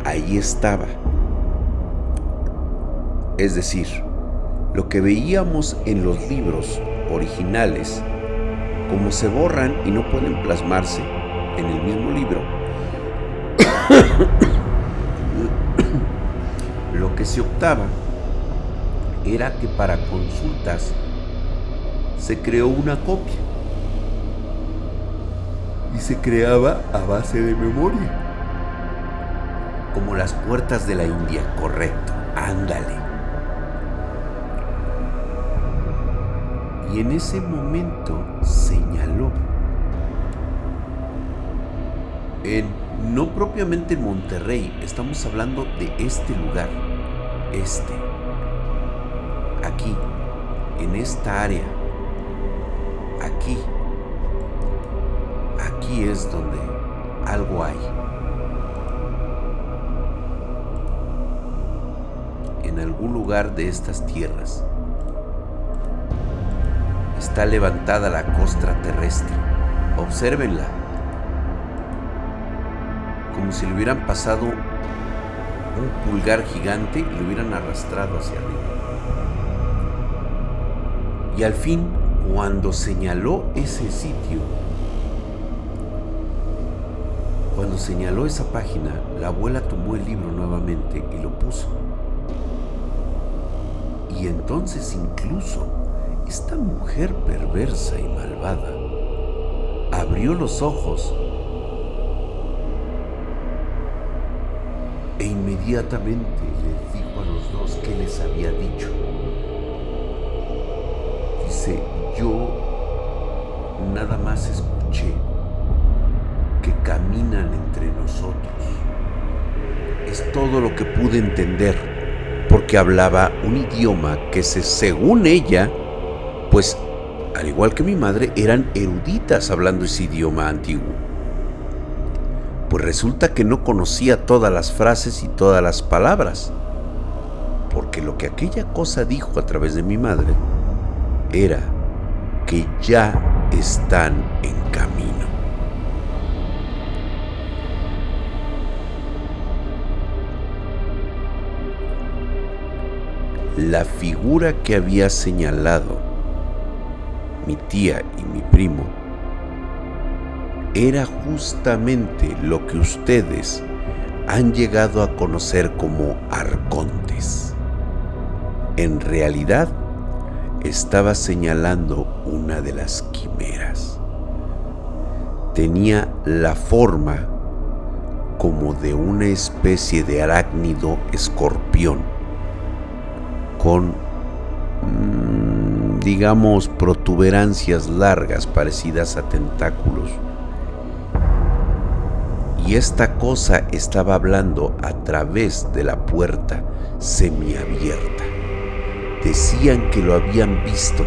Ahí 0.06 0.38
estaba. 0.38 0.86
Es 3.36 3.54
decir, 3.54 3.86
lo 4.72 4.88
que 4.88 5.02
veíamos 5.02 5.76
en 5.84 6.02
los 6.02 6.18
libros 6.30 6.80
originales, 7.10 8.02
como 8.88 9.12
se 9.12 9.28
borran 9.28 9.74
y 9.84 9.90
no 9.90 10.10
pueden 10.10 10.42
plasmarse 10.42 11.02
en 11.58 11.66
el 11.66 11.82
mismo 11.82 12.10
libro, 12.12 12.40
lo 16.94 17.14
que 17.14 17.26
se 17.26 17.42
optaba 17.42 17.84
era 19.26 19.52
que 19.56 19.68
para 19.68 19.98
consultas 20.08 20.94
se 22.18 22.38
creó 22.38 22.68
una 22.68 22.96
copia 22.96 23.34
y 25.96 26.00
se 26.00 26.16
creaba 26.16 26.82
a 26.92 26.98
base 26.98 27.40
de 27.40 27.54
memoria. 27.54 28.24
Como 29.94 30.14
las 30.14 30.32
puertas 30.32 30.86
de 30.86 30.94
la 30.94 31.04
India, 31.04 31.42
correcto, 31.60 32.12
ándale. 32.36 32.94
Y 36.94 37.00
en 37.00 37.12
ese 37.12 37.40
momento 37.40 38.24
señaló 38.42 39.30
en 42.44 42.66
no 43.12 43.28
propiamente 43.28 43.94
en 43.94 44.04
Monterrey, 44.04 44.76
estamos 44.82 45.24
hablando 45.24 45.64
de 45.78 45.92
este 45.98 46.34
lugar, 46.36 46.68
este, 47.52 47.92
aquí, 49.64 49.96
en 50.80 50.96
esta 50.96 51.42
área, 51.44 51.62
es 56.04 56.30
donde 56.30 56.58
algo 57.26 57.64
hay. 57.64 57.78
En 62.64 62.78
algún 62.80 63.12
lugar 63.12 63.54
de 63.54 63.68
estas 63.68 64.04
tierras 64.06 64.64
está 67.18 67.46
levantada 67.46 68.10
la 68.10 68.24
costra 68.34 68.80
terrestre. 68.82 69.34
Obsérvenla 69.96 70.66
como 73.38 73.52
si 73.52 73.66
le 73.66 73.74
hubieran 73.74 74.06
pasado 74.06 74.46
un 74.46 76.10
pulgar 76.10 76.44
gigante 76.44 77.00
y 77.00 77.02
lo 77.02 77.26
hubieran 77.26 77.54
arrastrado 77.54 78.18
hacia 78.18 78.34
arriba. 78.36 78.58
Y 81.36 81.44
al 81.44 81.54
fin, 81.54 81.86
cuando 82.34 82.72
señaló 82.72 83.44
ese 83.54 83.90
sitio, 83.92 84.40
señaló 87.78 88.26
esa 88.26 88.44
página, 88.44 89.00
la 89.20 89.28
abuela 89.28 89.60
tomó 89.60 89.94
el 89.94 90.04
libro 90.04 90.32
nuevamente 90.32 91.04
y 91.12 91.22
lo 91.22 91.30
puso. 91.30 91.68
Y 94.18 94.26
entonces 94.26 94.94
incluso 94.94 95.66
esta 96.26 96.56
mujer 96.56 97.14
perversa 97.14 97.98
y 97.98 98.08
malvada 98.08 98.72
abrió 99.92 100.34
los 100.34 100.60
ojos 100.60 101.14
e 105.18 105.24
inmediatamente 105.24 106.42
les 106.62 106.92
dijo 106.92 107.20
a 107.20 107.24
los 107.24 107.52
dos 107.52 107.74
que 107.82 107.94
les 107.94 108.20
había 108.20 108.50
dicho. 108.50 108.88
Dice, 111.46 111.80
yo 112.18 112.48
nada 113.94 114.18
más 114.18 114.48
escuché 114.48 115.14
caminan 116.88 117.52
entre 117.52 117.92
nosotros. 117.92 118.54
Es 120.06 120.32
todo 120.32 120.60
lo 120.60 120.74
que 120.74 120.86
pude 120.86 121.18
entender, 121.18 121.76
porque 122.48 122.78
hablaba 122.78 123.30
un 123.44 123.58
idioma 123.58 124.18
que 124.32 124.42
se, 124.42 124.62
según 124.62 125.26
ella, 125.26 125.70
pues 126.50 126.78
al 127.36 127.46
igual 127.46 127.74
que 127.74 127.82
mi 127.82 127.94
madre, 127.94 128.32
eran 128.36 128.70
eruditas 128.74 129.50
hablando 129.50 129.84
ese 129.84 130.04
idioma 130.04 130.48
antiguo 130.48 131.08
pues 132.68 132.84
resulta 132.84 133.32
que 133.32 133.44
no 133.44 133.64
conocía 133.64 134.26
todas 134.26 134.52
las 134.52 134.72
frases 134.72 135.22
y 135.22 135.28
todas 135.28 135.62
las 135.62 135.82
palabras, 135.82 136.52
porque 137.72 138.02
lo 138.02 138.18
que 138.18 138.26
aquella 138.26 138.64
cosa 138.72 139.06
dijo 139.06 139.38
a 139.40 139.46
través 139.46 139.74
de 139.74 139.82
mi 139.82 139.96
madre 139.96 140.34
era 141.32 141.60
que 142.46 142.66
ya 142.82 143.48
están 143.52 144.22
en 144.42 144.70
camino. 144.70 145.17
La 153.58 153.84
figura 153.84 154.62
que 154.62 154.76
había 154.76 155.10
señalado 155.10 155.98
mi 157.44 157.56
tía 157.56 158.04
y 158.16 158.22
mi 158.22 158.40
primo 158.40 158.84
era 160.74 161.04
justamente 161.04 162.36
lo 162.40 162.64
que 162.68 162.78
ustedes 162.78 163.60
han 164.28 164.54
llegado 164.54 165.02
a 165.02 165.16
conocer 165.16 165.76
como 165.76 166.16
arcontes. 166.30 167.52
En 168.76 169.00
realidad, 169.00 169.68
estaba 170.60 171.16
señalando 171.16 172.06
una 172.26 172.60
de 172.60 172.74
las 172.74 173.02
quimeras. 173.10 173.98
Tenía 175.56 176.06
la 176.24 176.54
forma 176.54 177.26
como 178.38 178.74
de 178.74 178.94
una 178.94 179.26
especie 179.26 180.04
de 180.04 180.22
arácnido 180.22 180.96
escorpión, 181.12 182.17
con, 183.58 183.88
mm, 184.82 186.00
digamos, 186.00 186.68
protuberancias 186.68 187.88
largas 187.88 188.46
parecidas 188.46 189.16
a 189.16 189.22
tentáculos 189.28 190.10
y 192.68 192.76
esta 192.76 193.14
cosa 193.14 193.66
estaba 193.72 194.14
hablando 194.14 194.76
a 194.82 194.92
través 195.04 195.72
de 195.72 195.84
la 195.84 196.04
puerta 196.04 196.62
semiabierta. 196.98 198.24
Decían 199.24 199.90
que 199.90 200.02
lo 200.02 200.12
habían 200.12 200.62
visto, 200.64 201.02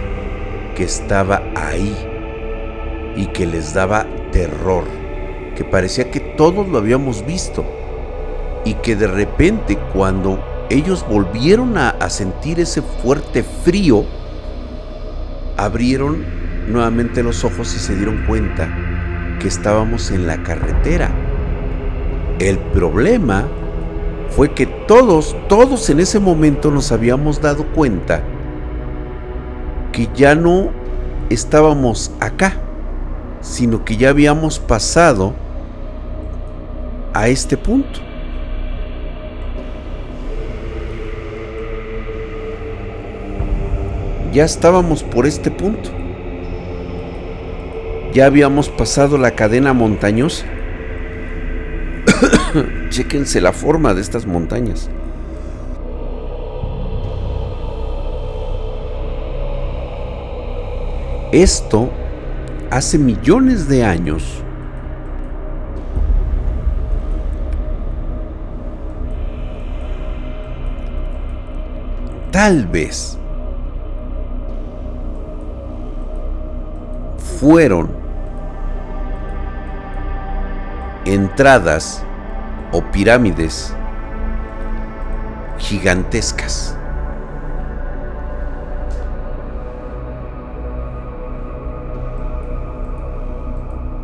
que 0.76 0.86
estaba 0.86 1.44
ahí 1.56 1.96
y 3.16 3.28
que 3.28 3.46
les 3.46 3.76
daba 3.76 4.08
terror, 4.32 4.86
que 5.56 5.64
parecía 5.64 6.10
que 6.10 6.20
todos 6.20 6.68
lo 6.68 6.80
habíamos 6.80 7.24
visto 7.28 7.64
y 8.66 8.74
que 8.76 8.96
de 8.96 9.08
repente 9.08 9.78
cuando 9.94 10.40
ellos 10.72 11.06
volvieron 11.08 11.78
a, 11.78 12.10
sentir 12.10 12.60
ese 12.60 12.82
fuerte 12.82 13.44
frío, 13.44 14.06
abrieron 15.58 16.24
nuevamente 16.68 17.24
los 17.24 17.44
ojos 17.44 17.76
y 17.76 17.80
se 17.80 17.96
dieron 17.96 18.26
cuenta 18.26 18.70
que 19.40 19.48
estábamos 19.48 20.12
en 20.12 20.28
la 20.28 20.42
carretera 20.44 21.12
el 22.42 22.58
problema 22.58 23.48
fue 24.32 24.54
que 24.54 24.66
todos, 24.66 25.36
todos 25.48 25.90
en 25.90 26.00
ese 26.00 26.20
momento 26.20 26.72
nos 26.72 26.92
habíamos 26.92 27.40
dado 27.40 27.68
cuenta 27.68 28.24
que 29.92 30.10
ya 30.16 30.34
no 30.34 30.70
estábamos 31.30 32.12
acá, 32.20 32.54
sino 33.42 33.86
que 33.86 33.98
ya 33.98 34.10
habíamos 34.10 34.58
pasado 34.60 35.34
a 37.14 37.28
este 37.28 37.58
punto. 37.58 38.00
Ya 44.32 44.46
estábamos 44.46 45.04
por 45.04 45.26
este 45.26 45.52
punto. 45.52 45.90
Ya 48.14 48.26
habíamos 48.26 48.70
pasado 48.70 49.18
la 49.18 49.32
cadena 49.32 49.74
montañosa. 49.74 50.46
Chéquense 52.90 53.42
la 53.42 53.52
forma 53.52 53.94
de 53.94 54.02
estas 54.02 54.26
montañas. 54.26 54.90
Esto 61.34 61.90
hace 62.70 62.98
millones 62.98 63.68
de 63.68 63.84
años 63.84 64.42
tal 72.32 72.66
vez 72.66 73.18
fueron 77.42 77.90
entradas 81.06 82.04
o 82.72 82.84
pirámides 82.84 83.74
gigantescas. 85.58 86.78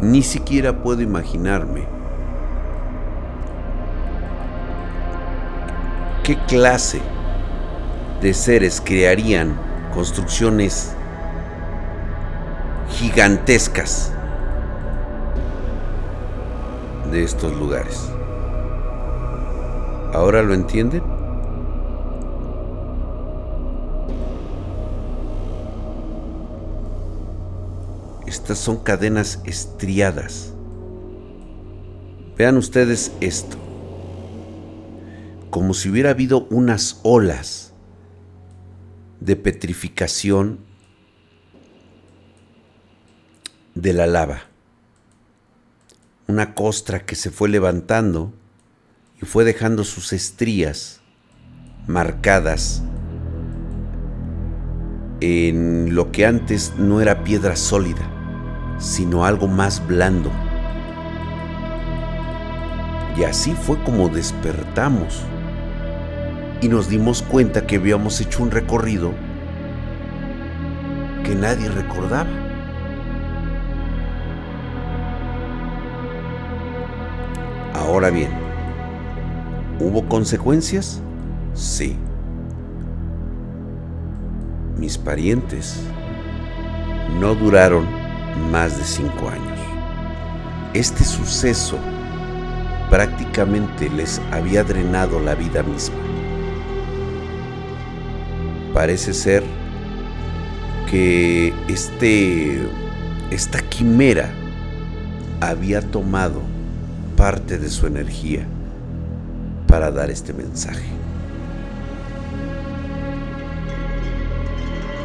Ni 0.02 0.24
siquiera 0.24 0.74
puedo 0.74 1.04
imaginarme 1.04 1.86
qué 6.24 6.36
clase 6.48 7.02
de 8.20 8.34
seres 8.34 8.82
crearían 8.84 9.56
construcciones 9.94 10.97
gigantescas 12.98 14.12
de 17.12 17.24
estos 17.24 17.56
lugares. 17.56 18.10
¿Ahora 20.14 20.42
lo 20.42 20.56
entienden? 20.56 21.04
Estas 28.26 28.58
son 28.58 28.78
cadenas 28.78 29.42
estriadas. 29.46 30.54
Vean 32.36 32.58
ustedes 32.58 33.12
esto. 33.22 33.58
Como 35.52 35.76
si 35.76 35.90
hubiera 35.90 36.10
habido 36.10 36.48
unas 36.50 37.00
olas 37.04 37.74
de 39.20 39.36
petrificación 39.36 40.67
de 43.82 43.94
la 43.94 44.08
lava. 44.08 44.42
Una 46.28 46.56
costra 46.56 47.06
que 47.06 47.16
se 47.16 47.30
fue 47.30 47.48
levantando 47.48 48.34
y 49.22 49.26
fue 49.26 49.44
dejando 49.44 49.84
sus 49.84 50.14
estrías 50.14 51.02
marcadas 51.86 52.82
en 55.22 55.96
lo 55.96 56.12
que 56.12 56.26
antes 56.26 56.74
no 56.78 57.02
era 57.02 57.24
piedra 57.24 57.56
sólida, 57.56 58.76
sino 58.80 59.26
algo 59.26 59.48
más 59.48 59.86
blando. 59.88 60.32
Y 63.16 63.24
así 63.24 63.54
fue 63.54 63.82
como 63.84 64.10
despertamos 64.10 65.24
y 66.62 66.68
nos 66.68 66.90
dimos 66.90 67.22
cuenta 67.22 67.66
que 67.66 67.78
habíamos 67.78 68.20
hecho 68.22 68.44
un 68.44 68.52
recorrido 68.52 69.14
que 71.24 71.36
nadie 71.36 71.70
recordaba. 71.70 72.47
Ahora 77.88 78.10
bien, 78.10 78.30
¿hubo 79.80 80.08
consecuencias? 80.10 81.02
Sí. 81.54 81.96
Mis 84.78 84.98
parientes 84.98 85.80
no 87.22 87.34
duraron 87.34 87.86
más 88.52 88.78
de 88.78 88.84
cinco 88.84 89.30
años. 89.30 89.60
Este 90.74 91.06
suceso 91.06 91.78
prácticamente 92.90 93.90
les 93.90 94.22
había 94.34 94.66
drenado 94.66 95.22
la 95.22 95.34
vida 95.36 95.64
misma 95.64 95.96
parece 98.74 99.12
ser 99.12 99.44
que 100.92 101.52
este, 101.68 102.60
esta 103.32 103.60
quimera 103.70 104.30
había 105.42 105.82
tomado 105.82 106.57
parte 107.18 107.58
de 107.58 107.68
su 107.70 107.88
energía 107.88 108.46
para 109.68 109.92
dar 109.92 110.12
este 110.12 110.34
mensaje. 110.34 110.86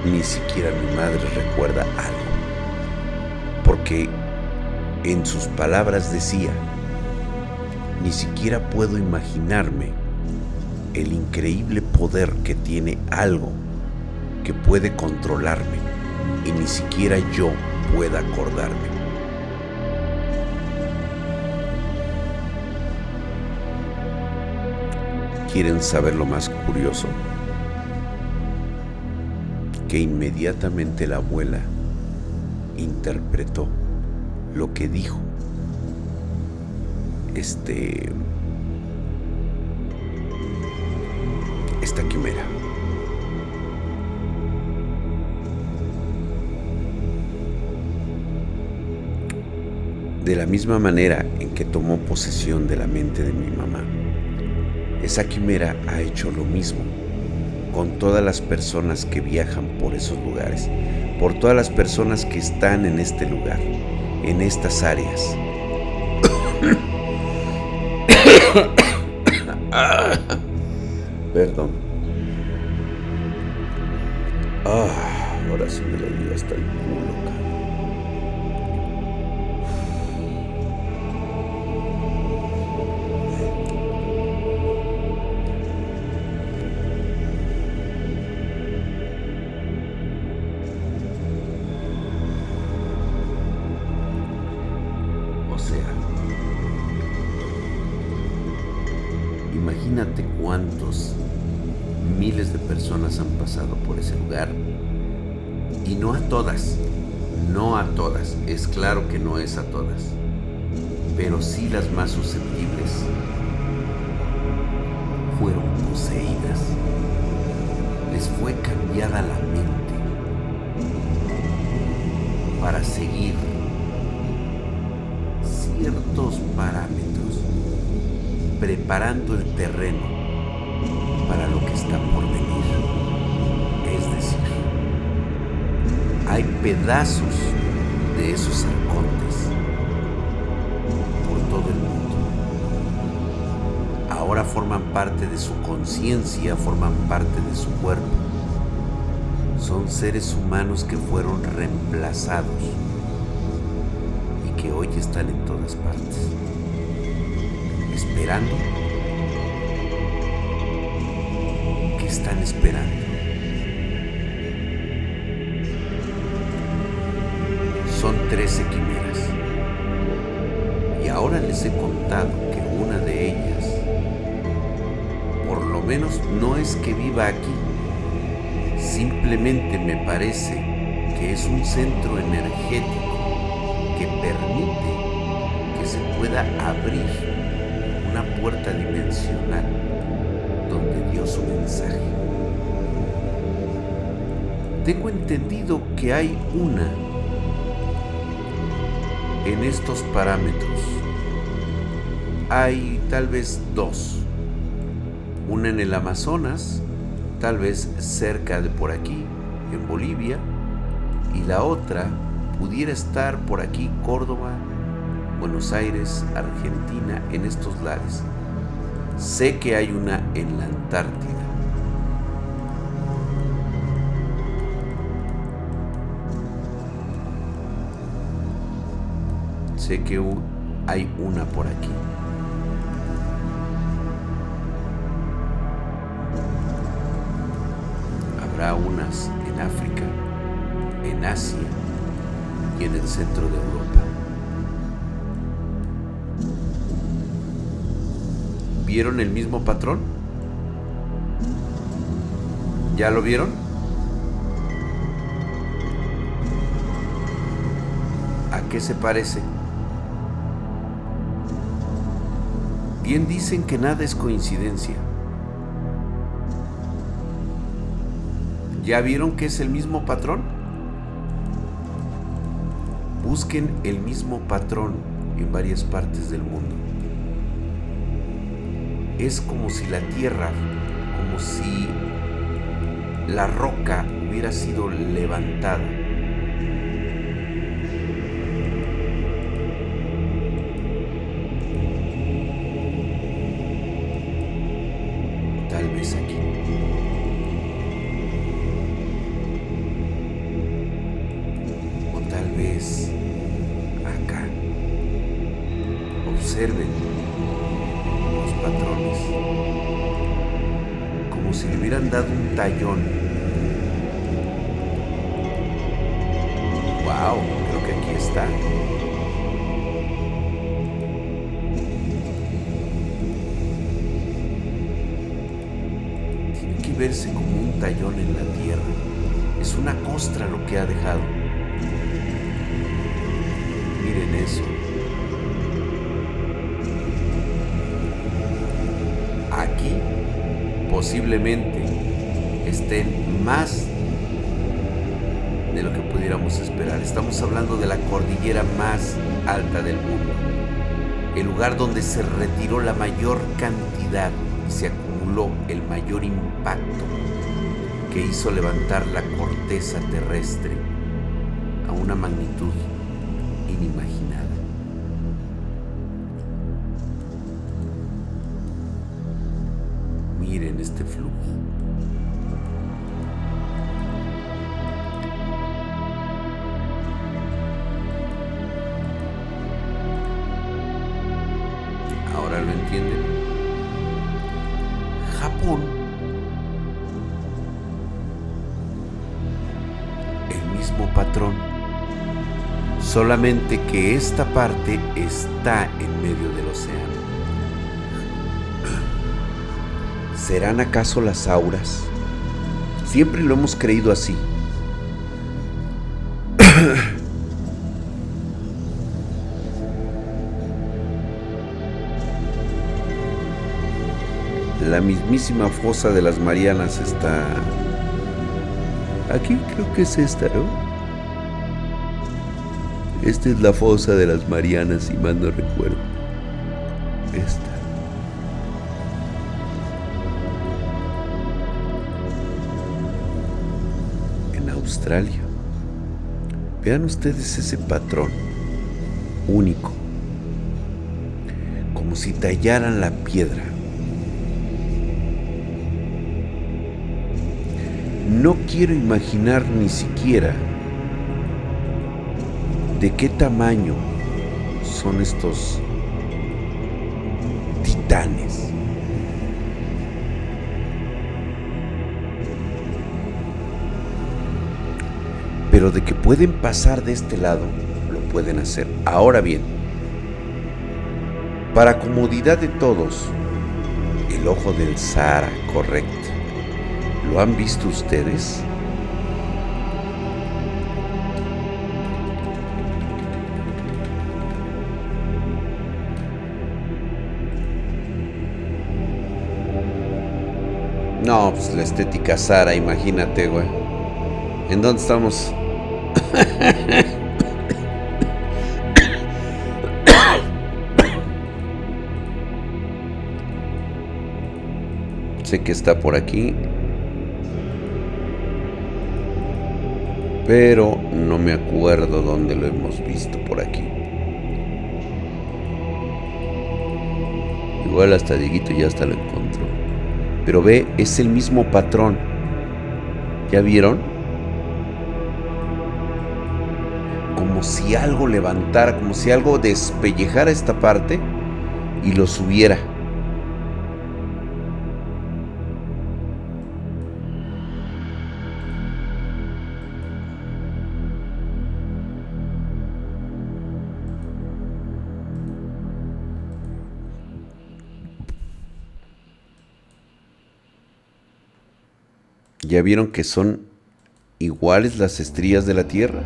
Ni 0.05 0.23
siquiera 0.23 0.71
mi 0.71 0.95
madre 0.95 1.21
recuerda 1.35 1.83
algo, 1.83 3.65
porque 3.65 4.11
en 5.05 5.25
sus 5.25 5.47
palabras 5.47 6.13
decía, 6.13 6.51
ni 8.03 8.13
siquiera 8.13 8.69
puedo 8.69 8.99
imaginarme 8.99 9.91
el 10.93 11.15
increíble 11.15 11.81
poder 11.81 12.31
que 12.45 12.55
tiene 12.55 12.99
algo 13.11 13.51
que 14.45 14.53
puede 14.53 14.95
controlarme 14.95 15.79
y 16.45 16.53
ni 16.53 16.67
siquiera 16.67 17.17
yo 17.33 17.51
pueda 17.95 18.21
acordarme. 18.21 18.92
¿Quieren 25.53 25.83
saber 25.83 26.15
lo 26.15 26.25
más 26.25 26.49
curioso? 26.49 27.09
Que 29.87 29.99
inmediatamente 29.99 31.07
la 31.07 31.17
abuela 31.17 31.61
interpretó 32.79 33.69
lo 34.55 34.73
que 34.73 34.89
dijo 34.89 35.21
este 37.35 38.11
esta 41.83 42.03
quimera. 42.05 42.43
De 50.25 50.35
la 50.35 50.47
misma 50.47 50.79
manera 50.79 51.27
en 51.41 51.51
que 51.51 51.67
tomó 51.67 51.99
posesión 51.99 52.67
de 52.67 52.77
la 52.77 52.87
mente 52.87 53.23
de 53.23 53.33
mi 53.35 53.51
mamá, 53.51 53.85
esa 55.03 55.25
quimera 55.25 55.75
ha 55.89 56.01
hecho 56.01 56.31
lo 56.31 56.45
mismo 56.45 56.81
con 57.73 57.99
todas 57.99 58.23
las 58.23 58.41
personas 58.41 59.05
que 59.05 59.21
viajan 59.21 59.67
por 59.81 59.95
esos 59.95 60.17
lugares, 60.19 60.69
por 61.19 61.35
todas 61.35 61.57
las 61.57 61.71
personas 61.71 62.25
que 62.25 62.39
están 62.39 62.87
en 62.87 63.01
este 63.01 63.27
lugar, 63.27 63.59
en 64.23 64.41
estas 64.41 64.83
áreas. 64.83 65.37
Perdón. 71.33 71.71
Ah, 74.65 74.87
ahora 75.51 75.69
sí 75.69 75.83
me 75.91 75.99
lo 75.99 76.07
digo 76.07 76.33
hasta 76.35 76.55
el 76.55 76.61
culo. 76.61 77.42
Claro 108.73 109.07
que 109.09 109.19
no 109.19 109.39
es 109.39 109.59
a 109.59 109.65
todas, 109.65 110.03
pero 111.17 111.43
sí 111.43 111.69
las 111.69 111.91
más 111.93 112.11
susceptibles 112.11 113.05
fueron 115.39 115.63
poseídas. 115.91 116.61
Les 118.13 118.29
fue 118.29 118.55
cambiada 118.61 119.23
la 119.23 119.35
mente 119.35 119.93
para 122.61 122.83
seguir 122.83 123.35
ciertos 125.45 126.37
parámetros 126.57 127.41
preparando 128.61 129.35
el 129.35 129.45
terreno 129.55 130.07
para 131.29 131.47
lo 131.49 131.61
que 131.61 131.73
está 131.75 131.99
por 132.13 132.25
venir. 132.25 132.65
Es 133.87 134.17
decir, 134.17 134.39
hay 136.29 136.45
pedazos 136.63 137.35
de 138.23 138.31
esos 138.31 138.65
arcontes 138.65 139.49
por 141.29 141.39
todo 141.51 141.69
el 141.71 141.75
mundo. 141.75 142.15
Ahora 144.11 144.45
forman 144.45 144.83
parte 144.93 145.27
de 145.27 145.37
su 145.37 145.61
conciencia, 145.63 146.55
forman 146.55 146.95
parte 147.09 147.41
de 147.51 147.57
su 147.57 147.69
cuerpo. 147.83 148.07
Son 149.59 149.91
seres 149.91 150.37
humanos 150.41 150.85
que 150.85 150.97
fueron 150.97 151.43
reemplazados 151.43 152.63
y 154.47 154.61
que 154.61 154.71
hoy 154.71 154.89
están 154.97 155.29
en 155.29 155.45
todas 155.45 155.75
partes, 155.75 156.29
esperando. 157.93 158.55
¿Qué 161.99 162.07
están 162.07 162.39
esperando? 162.39 163.12
Son 168.53 168.65
13 168.65 168.65
quimeras. 168.71 169.19
Y 171.05 171.09
ahora 171.09 171.41
les 171.41 171.65
he 171.65 171.71
contado 171.71 172.29
que 172.53 172.61
una 172.83 172.99
de 172.99 173.31
ellas, 173.31 173.65
por 175.49 175.65
lo 175.65 175.81
menos 175.81 176.21
no 176.41 176.57
es 176.57 176.77
que 176.77 176.93
viva 176.95 177.29
aquí, 177.29 177.55
simplemente 178.79 179.79
me 179.79 179.97
parece 180.05 180.55
que 181.19 181.33
es 181.33 181.47
un 181.47 181.65
centro 181.65 182.19
energético 182.19 183.17
que 183.99 184.07
permite 184.21 185.81
que 185.81 185.87
se 185.87 185.99
pueda 186.19 186.41
abrir 186.69 187.07
una 188.11 188.25
puerta 188.41 188.73
dimensional 188.73 189.65
donde 190.69 191.11
dio 191.11 191.27
su 191.27 191.43
mensaje. 191.43 192.01
Tengo 194.85 195.09
entendido 195.09 195.81
que 195.97 196.13
hay 196.13 196.37
una 196.55 196.91
en 199.53 199.65
estos 199.65 200.03
parámetros 200.15 200.81
hay 202.49 203.01
tal 203.11 203.29
vez 203.29 203.61
dos. 203.75 204.19
Una 205.49 205.69
en 205.69 205.81
el 205.81 205.93
Amazonas, 205.93 206.81
tal 207.41 207.59
vez 207.59 207.91
cerca 207.99 208.61
de 208.61 208.71
por 208.71 208.91
aquí, 208.91 209.25
en 209.73 209.89
Bolivia, 209.89 210.39
y 211.35 211.43
la 211.45 211.63
otra 211.63 212.07
pudiera 212.59 212.93
estar 212.93 213.39
por 213.41 213.61
aquí, 213.61 213.91
Córdoba, 214.05 214.53
Buenos 215.41 215.73
Aires, 215.73 216.25
Argentina, 216.35 217.23
en 217.33 217.45
estos 217.45 217.81
lares. 217.83 218.23
Sé 219.19 219.59
que 219.59 219.77
hay 219.77 219.91
una 219.91 220.23
en 220.35 220.59
la 220.59 220.65
Antártida. 220.65 221.42
Que 229.93 230.19
hay 230.87 231.09
una 231.19 231.45
por 231.45 231.67
aquí. 231.67 231.91
Habrá 238.43 238.75
unas 238.75 239.31
en 239.47 239.61
África, 239.61 240.03
en 241.05 241.23
Asia 241.25 241.59
y 242.81 242.85
en 242.85 242.95
el 242.95 243.07
centro 243.07 243.43
de 243.43 243.57
Europa. 243.57 244.01
¿Vieron 248.87 249.21
el 249.21 249.29
mismo 249.29 249.61
patrón? 249.61 250.01
¿Ya 252.97 253.11
lo 253.11 253.21
vieron? 253.21 253.51
¿A 258.51 258.63
qué 258.71 258.81
se 258.81 258.95
parece? 258.95 259.41
Bien 263.03 263.27
dicen 263.27 263.65
que 263.65 263.79
nada 263.79 264.05
es 264.05 264.15
coincidencia. 264.15 264.95
¿Ya 268.85 269.01
vieron 269.01 269.33
que 269.33 269.47
es 269.47 269.59
el 269.59 269.71
mismo 269.71 270.05
patrón? 270.05 270.43
Busquen 273.25 273.71
el 273.83 273.99
mismo 273.99 274.39
patrón 274.41 274.95
en 275.37 275.51
varias 275.51 275.83
partes 275.83 276.31
del 276.31 276.43
mundo. 276.43 276.77
Es 279.19 279.41
como 279.41 279.69
si 279.69 279.87
la 279.87 280.01
tierra, 280.01 280.51
como 281.17 281.41
si 281.41 281.89
la 283.27 283.49
roca 283.49 284.07
hubiera 284.29 284.53
sido 284.53 284.89
levantada 284.89 286.02
posiblemente 341.33 341.83
estén 342.67 343.43
más 343.43 343.87
de 345.75 345.83
lo 345.83 345.91
que 345.95 346.01
pudiéramos 346.01 346.59
esperar. 346.59 347.01
Estamos 347.01 347.41
hablando 347.41 347.79
de 347.79 347.87
la 347.87 347.97
cordillera 348.11 348.63
más 348.77 349.17
alta 349.47 349.81
del 349.81 349.97
mundo, 349.97 350.31
el 351.35 351.47
lugar 351.47 351.79
donde 351.79 352.03
se 352.03 352.21
retiró 352.21 352.83
la 352.83 352.93
mayor 352.93 353.41
cantidad 353.59 354.31
y 354.69 354.71
se 354.71 354.89
acumuló 354.89 355.49
el 355.69 355.83
mayor 355.83 356.23
impacto 356.23 357.05
que 358.13 358.27
hizo 358.27 358.51
levantar 358.51 359.07
la 359.07 359.23
corteza 359.39 360.01
terrestre 360.11 360.73
a 361.89 361.93
una 361.93 362.15
magnitud 362.15 362.73
entienden. 382.73 383.25
Japón, 385.41 385.81
el 390.51 390.79
mismo 390.79 391.07
patrón, 391.15 391.55
solamente 393.01 393.81
que 393.91 394.15
esta 394.15 394.45
parte 394.53 395.01
está 395.17 395.85
en 396.01 396.23
medio 396.23 396.49
del 396.57 396.69
océano. 396.69 397.01
¿Serán 400.37 400.81
acaso 400.81 401.21
las 401.21 401.47
auras? 401.49 402.03
Siempre 403.05 403.43
lo 403.43 403.55
hemos 403.55 403.77
creído 403.77 404.11
así. 404.11 404.37
La 414.93 415.01
mismísima 415.01 415.69
fosa 415.71 416.11
de 416.11 416.21
las 416.21 416.39
Marianas 416.39 417.01
está... 417.01 417.47
Aquí 419.35 419.57
creo 419.75 419.91
que 419.95 420.03
es 420.03 420.19
esta, 420.19 420.49
¿no? 420.49 420.67
Esta 423.27 423.49
es 423.49 423.63
la 423.63 423.73
fosa 423.73 424.15
de 424.15 424.27
las 424.27 424.47
Marianas, 424.51 425.05
si 425.05 425.15
mal 425.15 425.41
no 425.41 425.51
recuerdo. 425.51 425.97
Esta. 427.33 427.73
Australia. 434.75 435.41
Vean 436.85 437.05
ustedes 437.05 437.57
ese 437.57 437.79
patrón 437.79 438.31
único, 439.49 439.91
como 441.95 442.15
si 442.15 442.35
tallaran 442.35 443.01
la 443.01 443.11
piedra. 443.11 443.72
Quiero 448.73 448.95
imaginar 448.95 449.67
ni 449.67 449.87
siquiera 449.87 450.55
de 453.01 453.11
qué 453.11 453.29
tamaño 453.29 453.95
son 454.83 455.21
estos 455.21 455.79
titanes. 457.85 458.71
Pero 465.71 465.91
de 465.91 466.03
que 466.03 466.15
pueden 466.15 466.53
pasar 466.53 467.05
de 467.05 467.13
este 467.13 467.37
lado, 467.37 467.67
lo 468.11 468.21
pueden 468.31 468.59
hacer. 468.59 468.87
Ahora 469.05 469.43
bien, 469.43 469.61
para 471.75 471.99
comodidad 471.99 472.57
de 472.57 472.69
todos, 472.69 473.27
el 474.31 474.49
ojo 474.49 474.73
del 474.73 474.97
Sahara, 474.97 475.51
correcto. 475.75 476.22
¿Lo 477.33 477.41
han 477.41 477.57
visto 477.57 477.89
ustedes? 477.89 478.63
No, 491.25 491.53
pues 491.55 491.75
la 491.75 491.83
estética 491.85 492.37
Sara, 492.37 492.75
imagínate, 492.75 493.49
güey. 493.49 493.67
¿En 494.69 494.83
dónde 494.83 495.01
estamos? 495.01 495.55
sé 505.45 505.63
que 505.63 505.73
está 505.73 505.99
por 505.99 506.15
aquí. 506.15 506.55
Pero 510.47 510.99
no 511.13 511.39
me 511.39 511.53
acuerdo 511.53 512.21
dónde 512.21 512.57
lo 512.57 512.67
hemos 512.67 513.05
visto 513.07 513.39
por 513.45 513.61
aquí. 513.61 513.85
Igual 517.87 518.13
hasta 518.13 518.35
Dieguito 518.35 518.73
ya 518.73 518.89
hasta 518.89 519.07
lo 519.07 519.15
encontró. 519.15 519.63
Pero 520.45 520.63
ve, 520.63 520.87
es 520.99 521.21
el 521.21 521.29
mismo 521.29 521.65
patrón. 521.65 522.19
¿Ya 523.51 523.61
vieron? 523.61 524.01
Como 527.37 527.63
si 527.63 527.95
algo 527.95 528.27
levantara, 528.27 528.99
como 528.99 529.15
si 529.15 529.31
algo 529.31 529.59
despellejara 529.59 530.51
esta 530.51 530.81
parte 530.81 531.21
y 532.03 532.13
lo 532.13 532.27
subiera. 532.27 532.79
¿Ya 552.73 552.81
vieron 552.81 553.09
que 553.09 553.23
son 553.23 553.67
iguales 554.39 554.99
las 554.99 555.21
estrías 555.21 555.67
de 555.67 555.75
la 555.75 555.85
Tierra? 555.89 556.23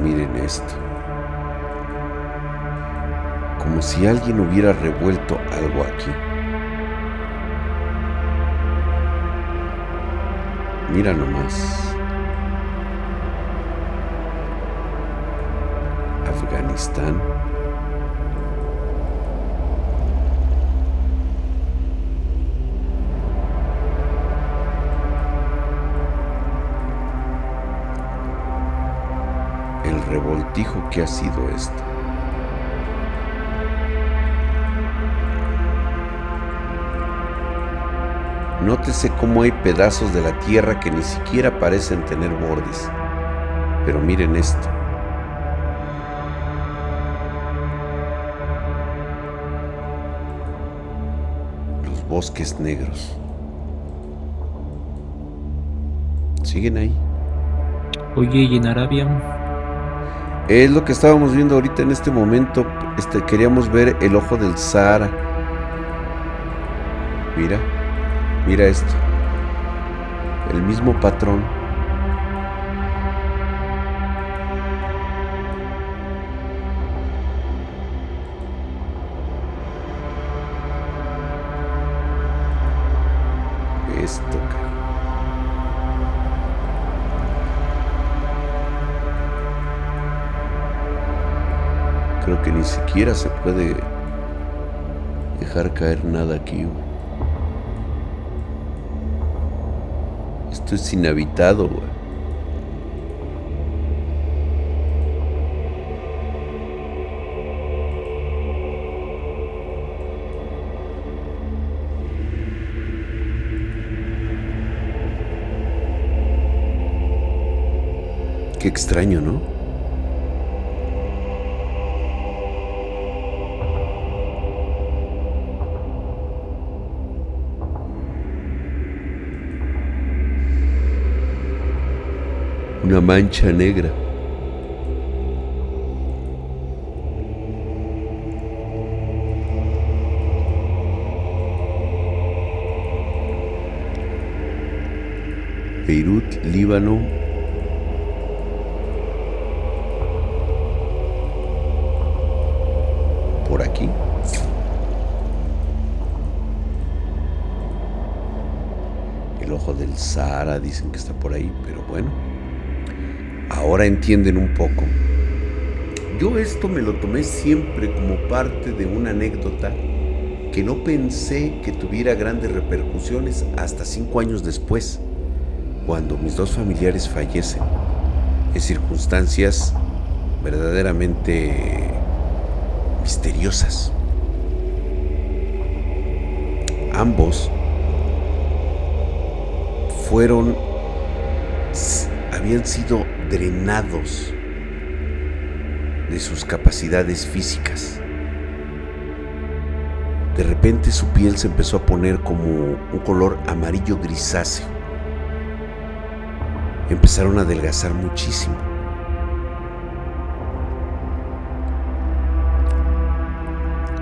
Miren 0.00 0.36
esto. 0.36 0.72
Como 3.58 3.82
si 3.82 4.06
alguien 4.06 4.38
hubiera 4.38 4.72
revuelto 4.72 5.36
algo 5.50 5.82
aquí. 5.82 6.12
Mira 10.94 11.12
nomás. 11.12 11.92
Afganistán. 16.24 17.49
Revoltijo 30.50 30.88
que 30.90 31.02
ha 31.02 31.06
sido 31.06 31.48
esto. 31.50 31.72
Nótese 38.64 39.10
cómo 39.18 39.42
hay 39.42 39.52
pedazos 39.52 40.12
de 40.12 40.20
la 40.20 40.38
tierra 40.40 40.78
que 40.80 40.90
ni 40.90 41.02
siquiera 41.02 41.58
parecen 41.58 42.04
tener 42.04 42.30
bordes. 42.30 42.90
Pero 43.86 43.98
miren 44.00 44.36
esto. 44.36 44.68
Los 51.84 52.06
bosques 52.06 52.60
negros. 52.60 53.16
Siguen 56.42 56.76
ahí. 56.76 56.94
Oye, 58.16 58.40
¿y 58.40 58.56
en 58.56 58.66
Arabia? 58.66 59.39
Es 60.50 60.68
lo 60.68 60.84
que 60.84 60.90
estábamos 60.90 61.32
viendo 61.32 61.54
ahorita 61.54 61.82
en 61.82 61.92
este 61.92 62.10
momento. 62.10 62.66
Este, 62.98 63.22
queríamos 63.22 63.70
ver 63.70 63.96
el 64.00 64.16
ojo 64.16 64.36
del 64.36 64.58
Sahara. 64.58 65.08
Mira, 67.36 67.56
mira 68.48 68.66
esto. 68.66 68.92
El 70.52 70.60
mismo 70.62 70.98
patrón. 70.98 71.59
Creo 92.24 92.42
que 92.42 92.52
ni 92.52 92.64
siquiera 92.64 93.14
se 93.14 93.28
puede 93.28 93.76
dejar 95.38 95.72
caer 95.74 96.04
nada 96.04 96.36
aquí. 96.36 96.66
Esto 100.52 100.74
es 100.74 100.92
inhabitado. 100.92 101.68
Qué 118.58 118.68
extraño, 118.68 119.22
¿no? 119.22 119.59
Una 132.90 133.00
mancha 133.00 133.52
negra. 133.52 133.88
Beirut, 145.86 146.44
Líbano. 146.46 146.98
Por 153.48 153.62
aquí. 153.62 153.88
El 159.40 159.52
ojo 159.52 159.74
del 159.74 159.96
Sahara 159.96 160.58
dicen 160.58 160.90
que 160.90 160.98
está 160.98 161.12
por 161.12 161.32
ahí, 161.32 161.52
pero 161.64 161.82
bueno 161.88 162.29
ahora 163.60 163.84
entienden 163.84 164.38
un 164.38 164.54
poco. 164.54 164.84
Yo 166.18 166.38
esto 166.38 166.66
me 166.66 166.80
lo 166.80 166.94
tomé 166.94 167.22
siempre 167.22 167.92
como 167.92 168.16
parte 168.28 168.72
de 168.72 168.86
una 168.86 169.10
anécdota 169.10 169.70
que 170.50 170.62
no 170.62 170.82
pensé 170.82 171.60
que 171.62 171.70
tuviera 171.70 172.14
grandes 172.14 172.50
repercusiones 172.52 173.44
hasta 173.56 173.84
cinco 173.84 174.20
años 174.20 174.42
después, 174.42 174.98
cuando 175.86 176.16
mis 176.16 176.36
dos 176.36 176.50
familiares 176.50 177.08
fallecen, 177.08 177.62
en 178.54 178.60
circunstancias 178.60 179.74
verdaderamente 180.42 181.90
misteriosas. 183.02 183.92
Ambos 186.94 187.50
fueron, 190.08 190.56
habían 192.32 192.64
sido 192.66 193.04
drenados 193.30 194.34
de 196.10 196.18
sus 196.18 196.44
capacidades 196.44 197.26
físicas. 197.26 198.00
De 200.36 200.42
repente 200.42 200.90
su 200.90 201.06
piel 201.08 201.36
se 201.36 201.46
empezó 201.46 201.76
a 201.76 201.86
poner 201.86 202.20
como 202.20 202.44
un 202.44 202.98
color 203.04 203.38
amarillo 203.46 203.98
grisáceo. 203.98 204.66
Empezaron 206.88 207.38
a 207.38 207.42
adelgazar 207.42 207.94
muchísimo. 207.94 208.56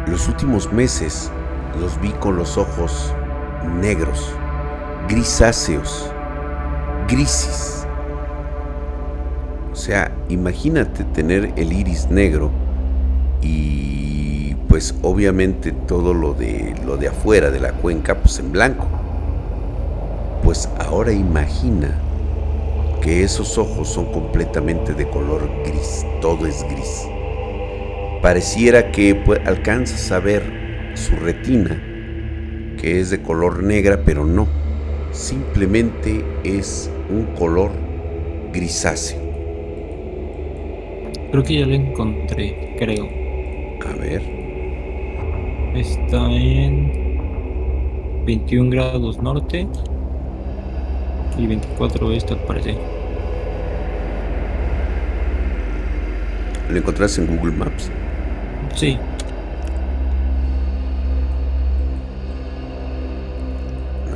Los 0.06 0.26
últimos 0.26 0.72
meses 0.72 1.30
los 1.78 2.00
vi 2.00 2.12
con 2.12 2.36
los 2.36 2.56
ojos 2.56 3.12
negros, 3.80 4.32
grisáceos, 5.06 6.10
grises. 7.08 7.87
Sea, 9.88 10.12
imagínate 10.28 11.02
tener 11.02 11.54
el 11.56 11.72
iris 11.72 12.10
negro 12.10 12.50
y 13.40 14.54
pues 14.68 14.94
obviamente 15.00 15.72
todo 15.72 16.12
lo 16.12 16.34
de 16.34 16.74
lo 16.84 16.98
de 16.98 17.08
afuera 17.08 17.50
de 17.50 17.58
la 17.58 17.72
cuenca 17.72 18.16
pues 18.16 18.38
en 18.38 18.52
blanco. 18.52 18.86
Pues 20.44 20.68
ahora 20.78 21.12
imagina 21.12 21.98
que 23.00 23.22
esos 23.24 23.56
ojos 23.56 23.88
son 23.88 24.12
completamente 24.12 24.92
de 24.92 25.08
color 25.08 25.48
gris, 25.64 26.04
todo 26.20 26.46
es 26.46 26.62
gris. 26.64 27.06
Pareciera 28.20 28.92
que 28.92 29.14
pues, 29.14 29.40
alcanzas 29.46 30.12
a 30.12 30.20
ver 30.20 30.92
su 30.96 31.16
retina, 31.16 31.82
que 32.78 33.00
es 33.00 33.08
de 33.08 33.22
color 33.22 33.62
negra, 33.62 34.02
pero 34.04 34.26
no. 34.26 34.48
Simplemente 35.12 36.22
es 36.44 36.90
un 37.08 37.24
color 37.38 37.70
grisáceo. 38.52 39.27
Creo 41.30 41.42
que 41.42 41.58
ya 41.60 41.66
lo 41.66 41.74
encontré, 41.74 42.74
creo. 42.78 43.06
A 43.86 43.92
ver. 43.96 44.22
Está 45.74 46.30
en 46.32 48.24
21 48.24 48.70
grados 48.70 49.22
norte 49.22 49.68
y 51.36 51.46
24 51.46 52.06
oeste 52.06 52.32
al 52.32 52.40
parecer. 52.40 52.76
¿Lo 56.70 56.78
encontraste 56.78 57.20
en 57.20 57.36
Google 57.36 57.52
Maps? 57.52 57.90
Sí. 58.74 58.98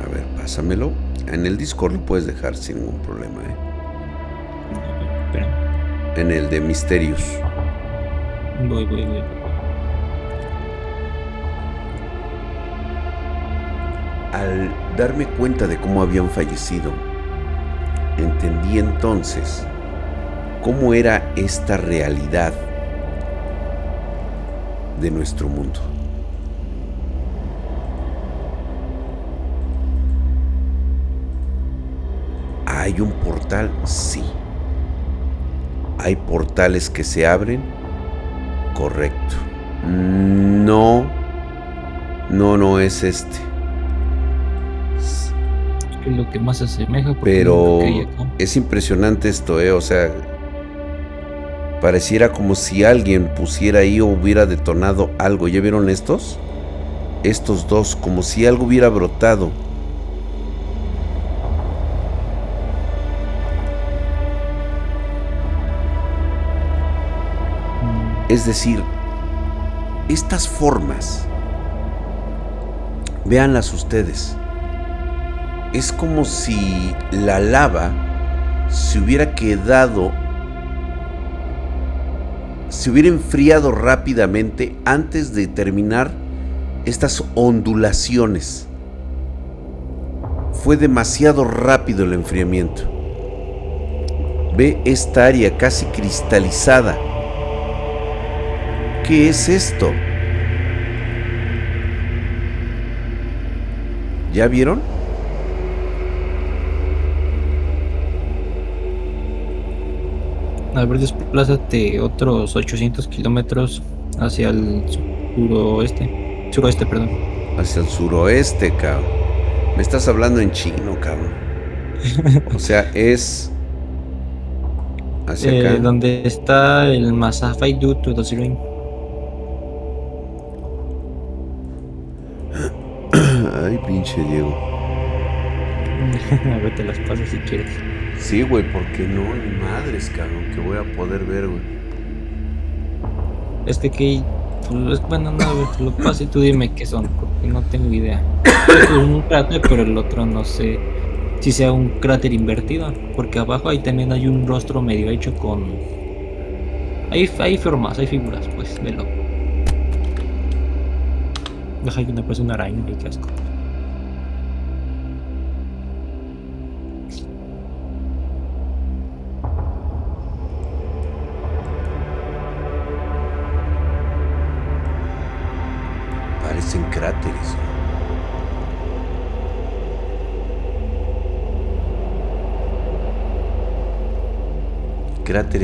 A 0.03 0.09
ver, 0.09 0.23
pásamelo. 0.35 0.91
En 1.27 1.45
el 1.45 1.57
Discord 1.57 1.93
lo 1.93 1.99
puedes 2.01 2.25
dejar 2.25 2.55
sin 2.55 2.79
ningún 2.79 2.99
problema, 3.01 3.41
¿eh? 3.43 3.72
En 6.15 6.31
el 6.31 6.49
de 6.49 6.61
Misterios. 6.61 7.21
Voy, 8.69 8.85
voy, 8.85 9.03
voy. 9.03 9.23
Al 14.31 14.69
darme 14.95 15.25
cuenta 15.25 15.65
de 15.65 15.77
cómo 15.77 16.03
habían 16.03 16.29
fallecido, 16.29 16.91
entendí 18.17 18.77
entonces 18.77 19.65
cómo 20.61 20.93
era 20.93 21.33
esta 21.35 21.77
realidad 21.77 22.53
de 25.01 25.11
nuestro 25.11 25.49
mundo. 25.49 25.79
¿Hay 32.65 33.01
un 33.01 33.11
portal? 33.13 33.71
Sí. 33.83 34.23
¿Hay 36.03 36.17
portales 36.17 36.89
que 36.89 37.05
se 37.05 37.25
abren? 37.25 37.61
Correcto. 38.75 39.35
No, 39.87 41.05
no, 42.29 42.57
no 42.57 42.79
es 42.79 43.03
este. 43.03 43.37
Es 44.97 45.31
lo 46.05 46.29
que 46.29 46.39
más 46.39 46.57
se 46.57 46.65
asemeja. 46.65 47.13
porque 47.13 47.31
Pero 47.31 47.79
es 48.37 48.57
impresionante 48.57 49.29
esto, 49.29 49.61
¿eh? 49.61 49.71
O 49.71 49.79
sea, 49.79 50.11
pareciera 51.79 52.33
como 52.33 52.55
si 52.55 52.83
alguien 52.83 53.29
pusiera 53.33 53.79
ahí 53.79 54.01
o 54.01 54.07
hubiera 54.07 54.45
detonado 54.45 55.09
algo. 55.19 55.47
¿Ya 55.47 55.61
vieron 55.61 55.89
estos? 55.89 56.37
Estos 57.23 57.65
dos, 57.69 57.95
como 57.95 58.23
si 58.23 58.45
algo 58.45 58.65
hubiera 58.65 58.89
brotado. 58.89 59.51
Es 68.33 68.47
decir, 68.47 68.81
estas 70.09 70.47
formas, 70.47 71.23
véanlas 73.25 73.71
ustedes, 73.71 74.35
es 75.71 75.91
como 75.91 76.25
si 76.25 76.95
la 77.11 77.39
lava 77.39 77.91
se 78.69 78.97
hubiera 78.97 79.35
quedado, 79.35 80.11
se 82.69 82.89
hubiera 82.89 83.09
enfriado 83.09 83.71
rápidamente 83.71 84.75
antes 84.83 85.35
de 85.35 85.45
terminar 85.45 86.09
estas 86.85 87.23
ondulaciones. 87.35 88.65
Fue 90.63 90.75
demasiado 90.75 91.43
rápido 91.43 92.03
el 92.03 92.13
enfriamiento. 92.13 92.81
Ve 94.57 94.81
esta 94.85 95.27
área 95.27 95.55
casi 95.55 95.85
cristalizada. 95.85 97.12
¿Qué 99.05 99.29
es 99.29 99.49
esto? 99.49 99.91
¿Ya 104.33 104.47
vieron? 104.47 104.81
A 110.75 110.85
ver, 110.85 110.97
desplázate 110.99 111.99
otros 111.99 112.55
800 112.55 113.07
kilómetros 113.07 113.83
hacia 114.19 114.49
el 114.49 114.83
suroeste. 114.89 116.49
Suroeste, 116.51 116.85
perdón. 116.85 117.09
Hacia 117.57 117.83
el 117.83 117.87
suroeste, 117.87 118.73
cabrón. 118.75 119.05
Me 119.75 119.83
estás 119.83 120.07
hablando 120.07 120.39
en 120.39 120.51
chino, 120.51 120.99
cabrón. 120.99 121.31
O 122.55 122.59
sea, 122.59 122.89
es 122.95 123.51
hacia 125.27 125.51
Eh, 125.51 125.67
acá. 125.67 125.77
donde 125.79 126.23
está 126.25 126.87
el 126.89 127.13
Masafai 127.13 127.73
Dutu 127.73 128.13
de 128.15 128.23
pinche 133.85 134.23
Diego. 134.23 134.53
A 136.53 136.57
ver, 136.57 136.75
te 136.75 136.83
las 136.83 136.99
paso 136.99 137.25
si 137.25 137.37
quieres. 137.37 137.71
Sí, 138.17 138.41
güey, 138.43 138.63
porque 138.71 139.07
no, 139.07 139.23
ni 139.35 139.57
madres, 139.61 140.09
cabrón, 140.09 140.45
que 140.53 140.61
voy 140.61 140.77
a 140.77 140.83
poder 140.95 141.23
ver, 141.25 141.47
güey. 141.47 141.61
Es 143.65 143.77
que 143.77 143.87
aquí, 143.87 144.23
pues, 144.69 144.99
es 144.99 145.07
bueno, 145.07 145.31
no, 145.31 145.43
a 145.43 145.53
ver, 145.53 145.67
te 145.77 145.83
lo 145.83 145.91
paso 145.91 146.23
y 146.23 146.27
tú 146.27 146.39
dime 146.39 146.71
qué 146.73 146.85
son, 146.85 147.07
porque 147.07 147.47
no 147.47 147.61
tengo 147.63 147.93
idea. 147.93 148.23
Es 148.67 148.89
un 148.91 149.21
cráter, 149.23 149.59
pero 149.61 149.83
el 149.83 149.97
otro 149.97 150.25
no 150.25 150.45
sé 150.45 150.79
si 151.41 151.51
sea 151.51 151.73
un 151.73 151.89
cráter 151.99 152.31
invertido, 152.33 152.93
porque 153.15 153.39
abajo 153.39 153.67
ahí 153.69 153.79
también 153.79 154.13
hay 154.13 154.27
un 154.27 154.47
rostro 154.47 154.81
medio 154.81 155.09
hecho 155.09 155.33
con... 155.35 155.65
Hay, 157.11 157.29
hay 157.39 157.57
formas, 157.57 157.99
hay 157.99 158.07
figuras, 158.07 158.47
pues, 158.55 158.81
velo. 158.81 159.05
Deja 161.83 162.05
que 162.05 162.41
una 162.41 162.53
araña 162.53 162.79
y 162.87 162.93
qué 162.93 163.09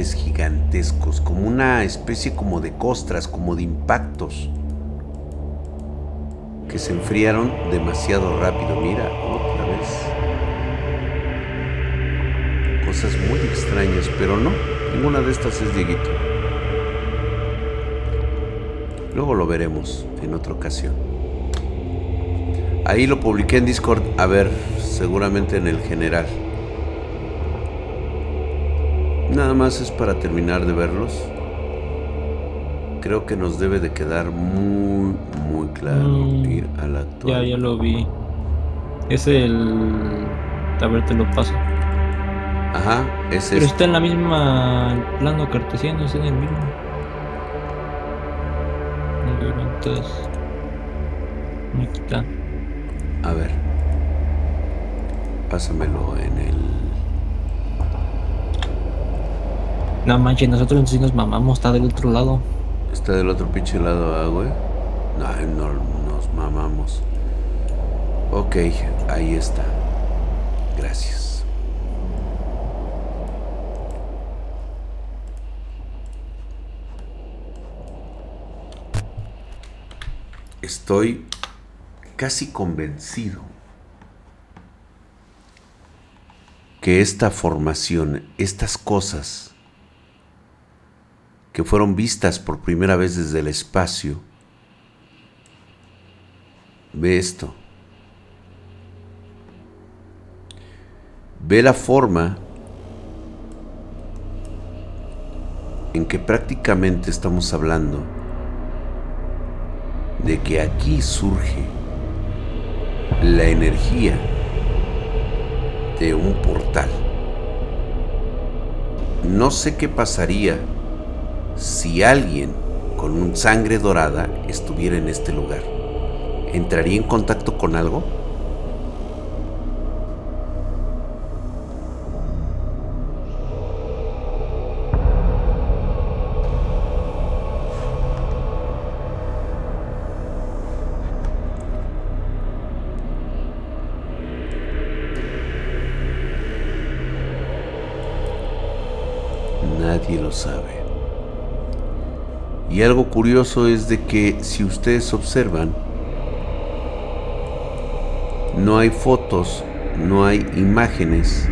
Gigantescos, 0.03 1.21
como 1.21 1.47
una 1.47 1.83
especie 1.83 2.33
como 2.33 2.61
de 2.61 2.73
costras, 2.73 3.27
como 3.27 3.55
de 3.55 3.63
impactos. 3.63 4.49
que 6.69 6.77
se 6.77 6.93
enfriaron 6.93 7.51
demasiado 7.71 8.39
rápido. 8.39 8.79
Mira, 8.79 9.09
otra 9.09 9.65
vez. 9.65 9.87
Cosas 12.85 13.17
muy 13.27 13.39
extrañas, 13.39 14.09
pero 14.19 14.37
no, 14.37 14.51
ninguna 14.93 15.19
de 15.19 15.31
estas 15.31 15.59
es 15.61 15.75
Dieguito. 15.75 16.11
Luego 19.15 19.33
lo 19.33 19.47
veremos 19.47 20.05
en 20.21 20.33
otra 20.35 20.53
ocasión. 20.53 20.93
Ahí 22.85 23.07
lo 23.07 23.19
publiqué 23.19 23.57
en 23.57 23.65
Discord, 23.65 24.01
a 24.17 24.25
ver, 24.27 24.49
seguramente 24.79 25.57
en 25.57 25.67
el 25.67 25.79
general. 25.79 26.27
Nada 29.39 29.53
más 29.53 29.79
es 29.79 29.89
para 29.89 30.19
terminar 30.19 30.65
de 30.65 30.73
verlos. 30.73 31.23
Creo 32.99 33.25
que 33.25 33.37
nos 33.37 33.57
debe 33.57 33.79
de 33.79 33.93
quedar 33.93 34.31
muy, 34.31 35.15
muy 35.49 35.67
claro 35.69 36.09
Mm, 36.09 36.45
ir 36.51 36.67
al 36.77 36.93
Ya, 36.93 36.99
actual. 36.99 37.45
ya 37.47 37.55
lo 37.57 37.77
vi. 37.77 38.05
Es 39.09 39.27
el. 39.27 40.27
A 40.81 40.87
ver, 40.87 41.05
te 41.05 41.13
lo 41.13 41.23
paso. 41.31 41.53
Ajá, 42.73 43.05
es 43.31 43.47
Pero 43.49 43.63
este. 43.63 43.65
está 43.65 43.83
en 43.85 43.93
la 43.93 44.01
misma 44.01 44.91
el 44.93 45.19
plano 45.19 45.49
cartesiano, 45.49 46.03
está 46.03 46.17
en 46.17 46.25
el 46.25 46.33
mismo. 46.33 46.57
Entonces. 49.77 50.29
Aquí 51.81 51.99
está. 52.01 52.25
A 53.23 53.33
ver. 53.33 53.51
Pásamelo 55.49 56.17
en 56.17 56.37
el. 56.39 56.68
No 60.05 60.17
manches, 60.17 60.49
nosotros 60.49 60.89
sí 60.89 60.97
nos 60.97 61.13
mamamos, 61.13 61.59
está 61.59 61.71
del 61.71 61.85
otro 61.85 62.11
lado. 62.11 62.39
Está 62.91 63.13
del 63.13 63.29
otro 63.29 63.47
pinche 63.51 63.79
lado, 63.79 64.15
ah, 64.15 64.27
güey. 64.27 64.47
Ay, 65.25 65.45
no, 65.45 65.73
nos 65.73 66.33
mamamos. 66.33 67.01
Ok, 68.31 68.55
ahí 69.09 69.35
está. 69.35 69.63
Gracias. 70.77 71.43
Estoy 80.61 81.25
casi 82.15 82.51
convencido 82.51 83.41
que 86.81 87.01
esta 87.01 87.31
formación, 87.31 88.25
estas 88.37 88.77
cosas 88.77 89.48
fueron 91.63 91.95
vistas 91.95 92.39
por 92.39 92.59
primera 92.59 92.95
vez 92.95 93.15
desde 93.15 93.39
el 93.39 93.47
espacio, 93.47 94.19
ve 96.93 97.17
esto, 97.17 97.53
ve 101.45 101.61
la 101.61 101.73
forma 101.73 102.37
en 105.93 106.05
que 106.05 106.19
prácticamente 106.19 107.09
estamos 107.09 107.53
hablando 107.53 108.03
de 110.23 110.39
que 110.39 110.61
aquí 110.61 111.01
surge 111.01 111.65
la 113.23 113.45
energía 113.45 114.17
de 115.99 116.13
un 116.13 116.33
portal. 116.41 116.89
No 119.27 119.51
sé 119.51 119.75
qué 119.75 119.89
pasaría 119.89 120.57
si 121.59 122.03
alguien 122.03 122.53
con 122.95 123.11
un 123.11 123.35
sangre 123.35 123.79
dorada 123.79 124.29
estuviera 124.47 124.97
en 124.97 125.09
este 125.09 125.33
lugar. 125.33 125.61
¿Entraría 126.53 126.97
en 126.97 127.03
contacto 127.03 127.57
con 127.57 127.75
algo? 127.75 128.03
Nadie 149.79 150.21
lo 150.21 150.31
sabe. 150.31 150.68
Y 152.79 152.81
algo 152.81 153.09
curioso 153.09 153.67
es 153.67 153.89
de 153.89 153.99
que 154.05 154.37
si 154.41 154.63
ustedes 154.63 155.13
observan, 155.13 155.75
no 158.57 158.77
hay 158.77 158.89
fotos, 158.89 159.65
no 159.97 160.25
hay 160.25 160.49
imágenes 160.55 161.49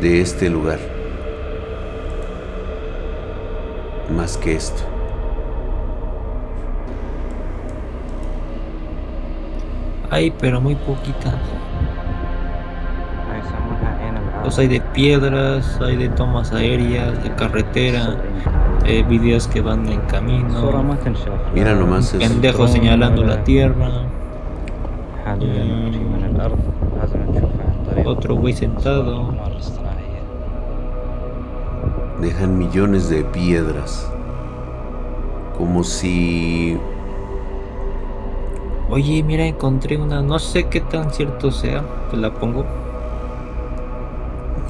de 0.00 0.22
este 0.22 0.48
lugar. 0.48 0.78
Más 4.16 4.38
que 4.38 4.54
esto. 4.54 4.82
Hay, 10.08 10.30
pero 10.30 10.58
muy 10.58 10.74
poquitas. 10.74 11.34
Los 14.44 14.58
hay 14.58 14.68
de 14.68 14.80
piedras, 14.80 15.80
hay 15.80 15.96
de 15.96 16.08
tomas 16.08 16.52
aéreas, 16.52 17.22
de 17.22 17.34
carretera, 17.34 18.16
eh, 18.84 19.04
videos 19.08 19.46
que 19.46 19.60
van 19.60 19.86
en 19.88 20.00
camino. 20.02 20.60
Mira 21.54 21.74
nomás 21.74 22.12
Pendejos 22.12 22.72
señalando 22.72 23.24
la 23.24 23.44
tierra. 23.44 23.88
Eh, 25.40 25.98
otro 28.04 28.34
güey 28.34 28.52
sentado. 28.52 29.32
Dejan 32.20 32.58
millones 32.58 33.08
de 33.08 33.24
piedras. 33.24 34.10
Como 35.56 35.84
si 35.84 36.78
Oye, 38.92 39.22
mira, 39.22 39.46
encontré 39.46 39.96
una, 39.96 40.20
no 40.20 40.38
sé 40.38 40.64
qué 40.64 40.82
tan 40.82 41.10
cierto 41.14 41.50
sea, 41.50 41.82
pues 42.10 42.20
la 42.20 42.34
pongo. 42.34 42.66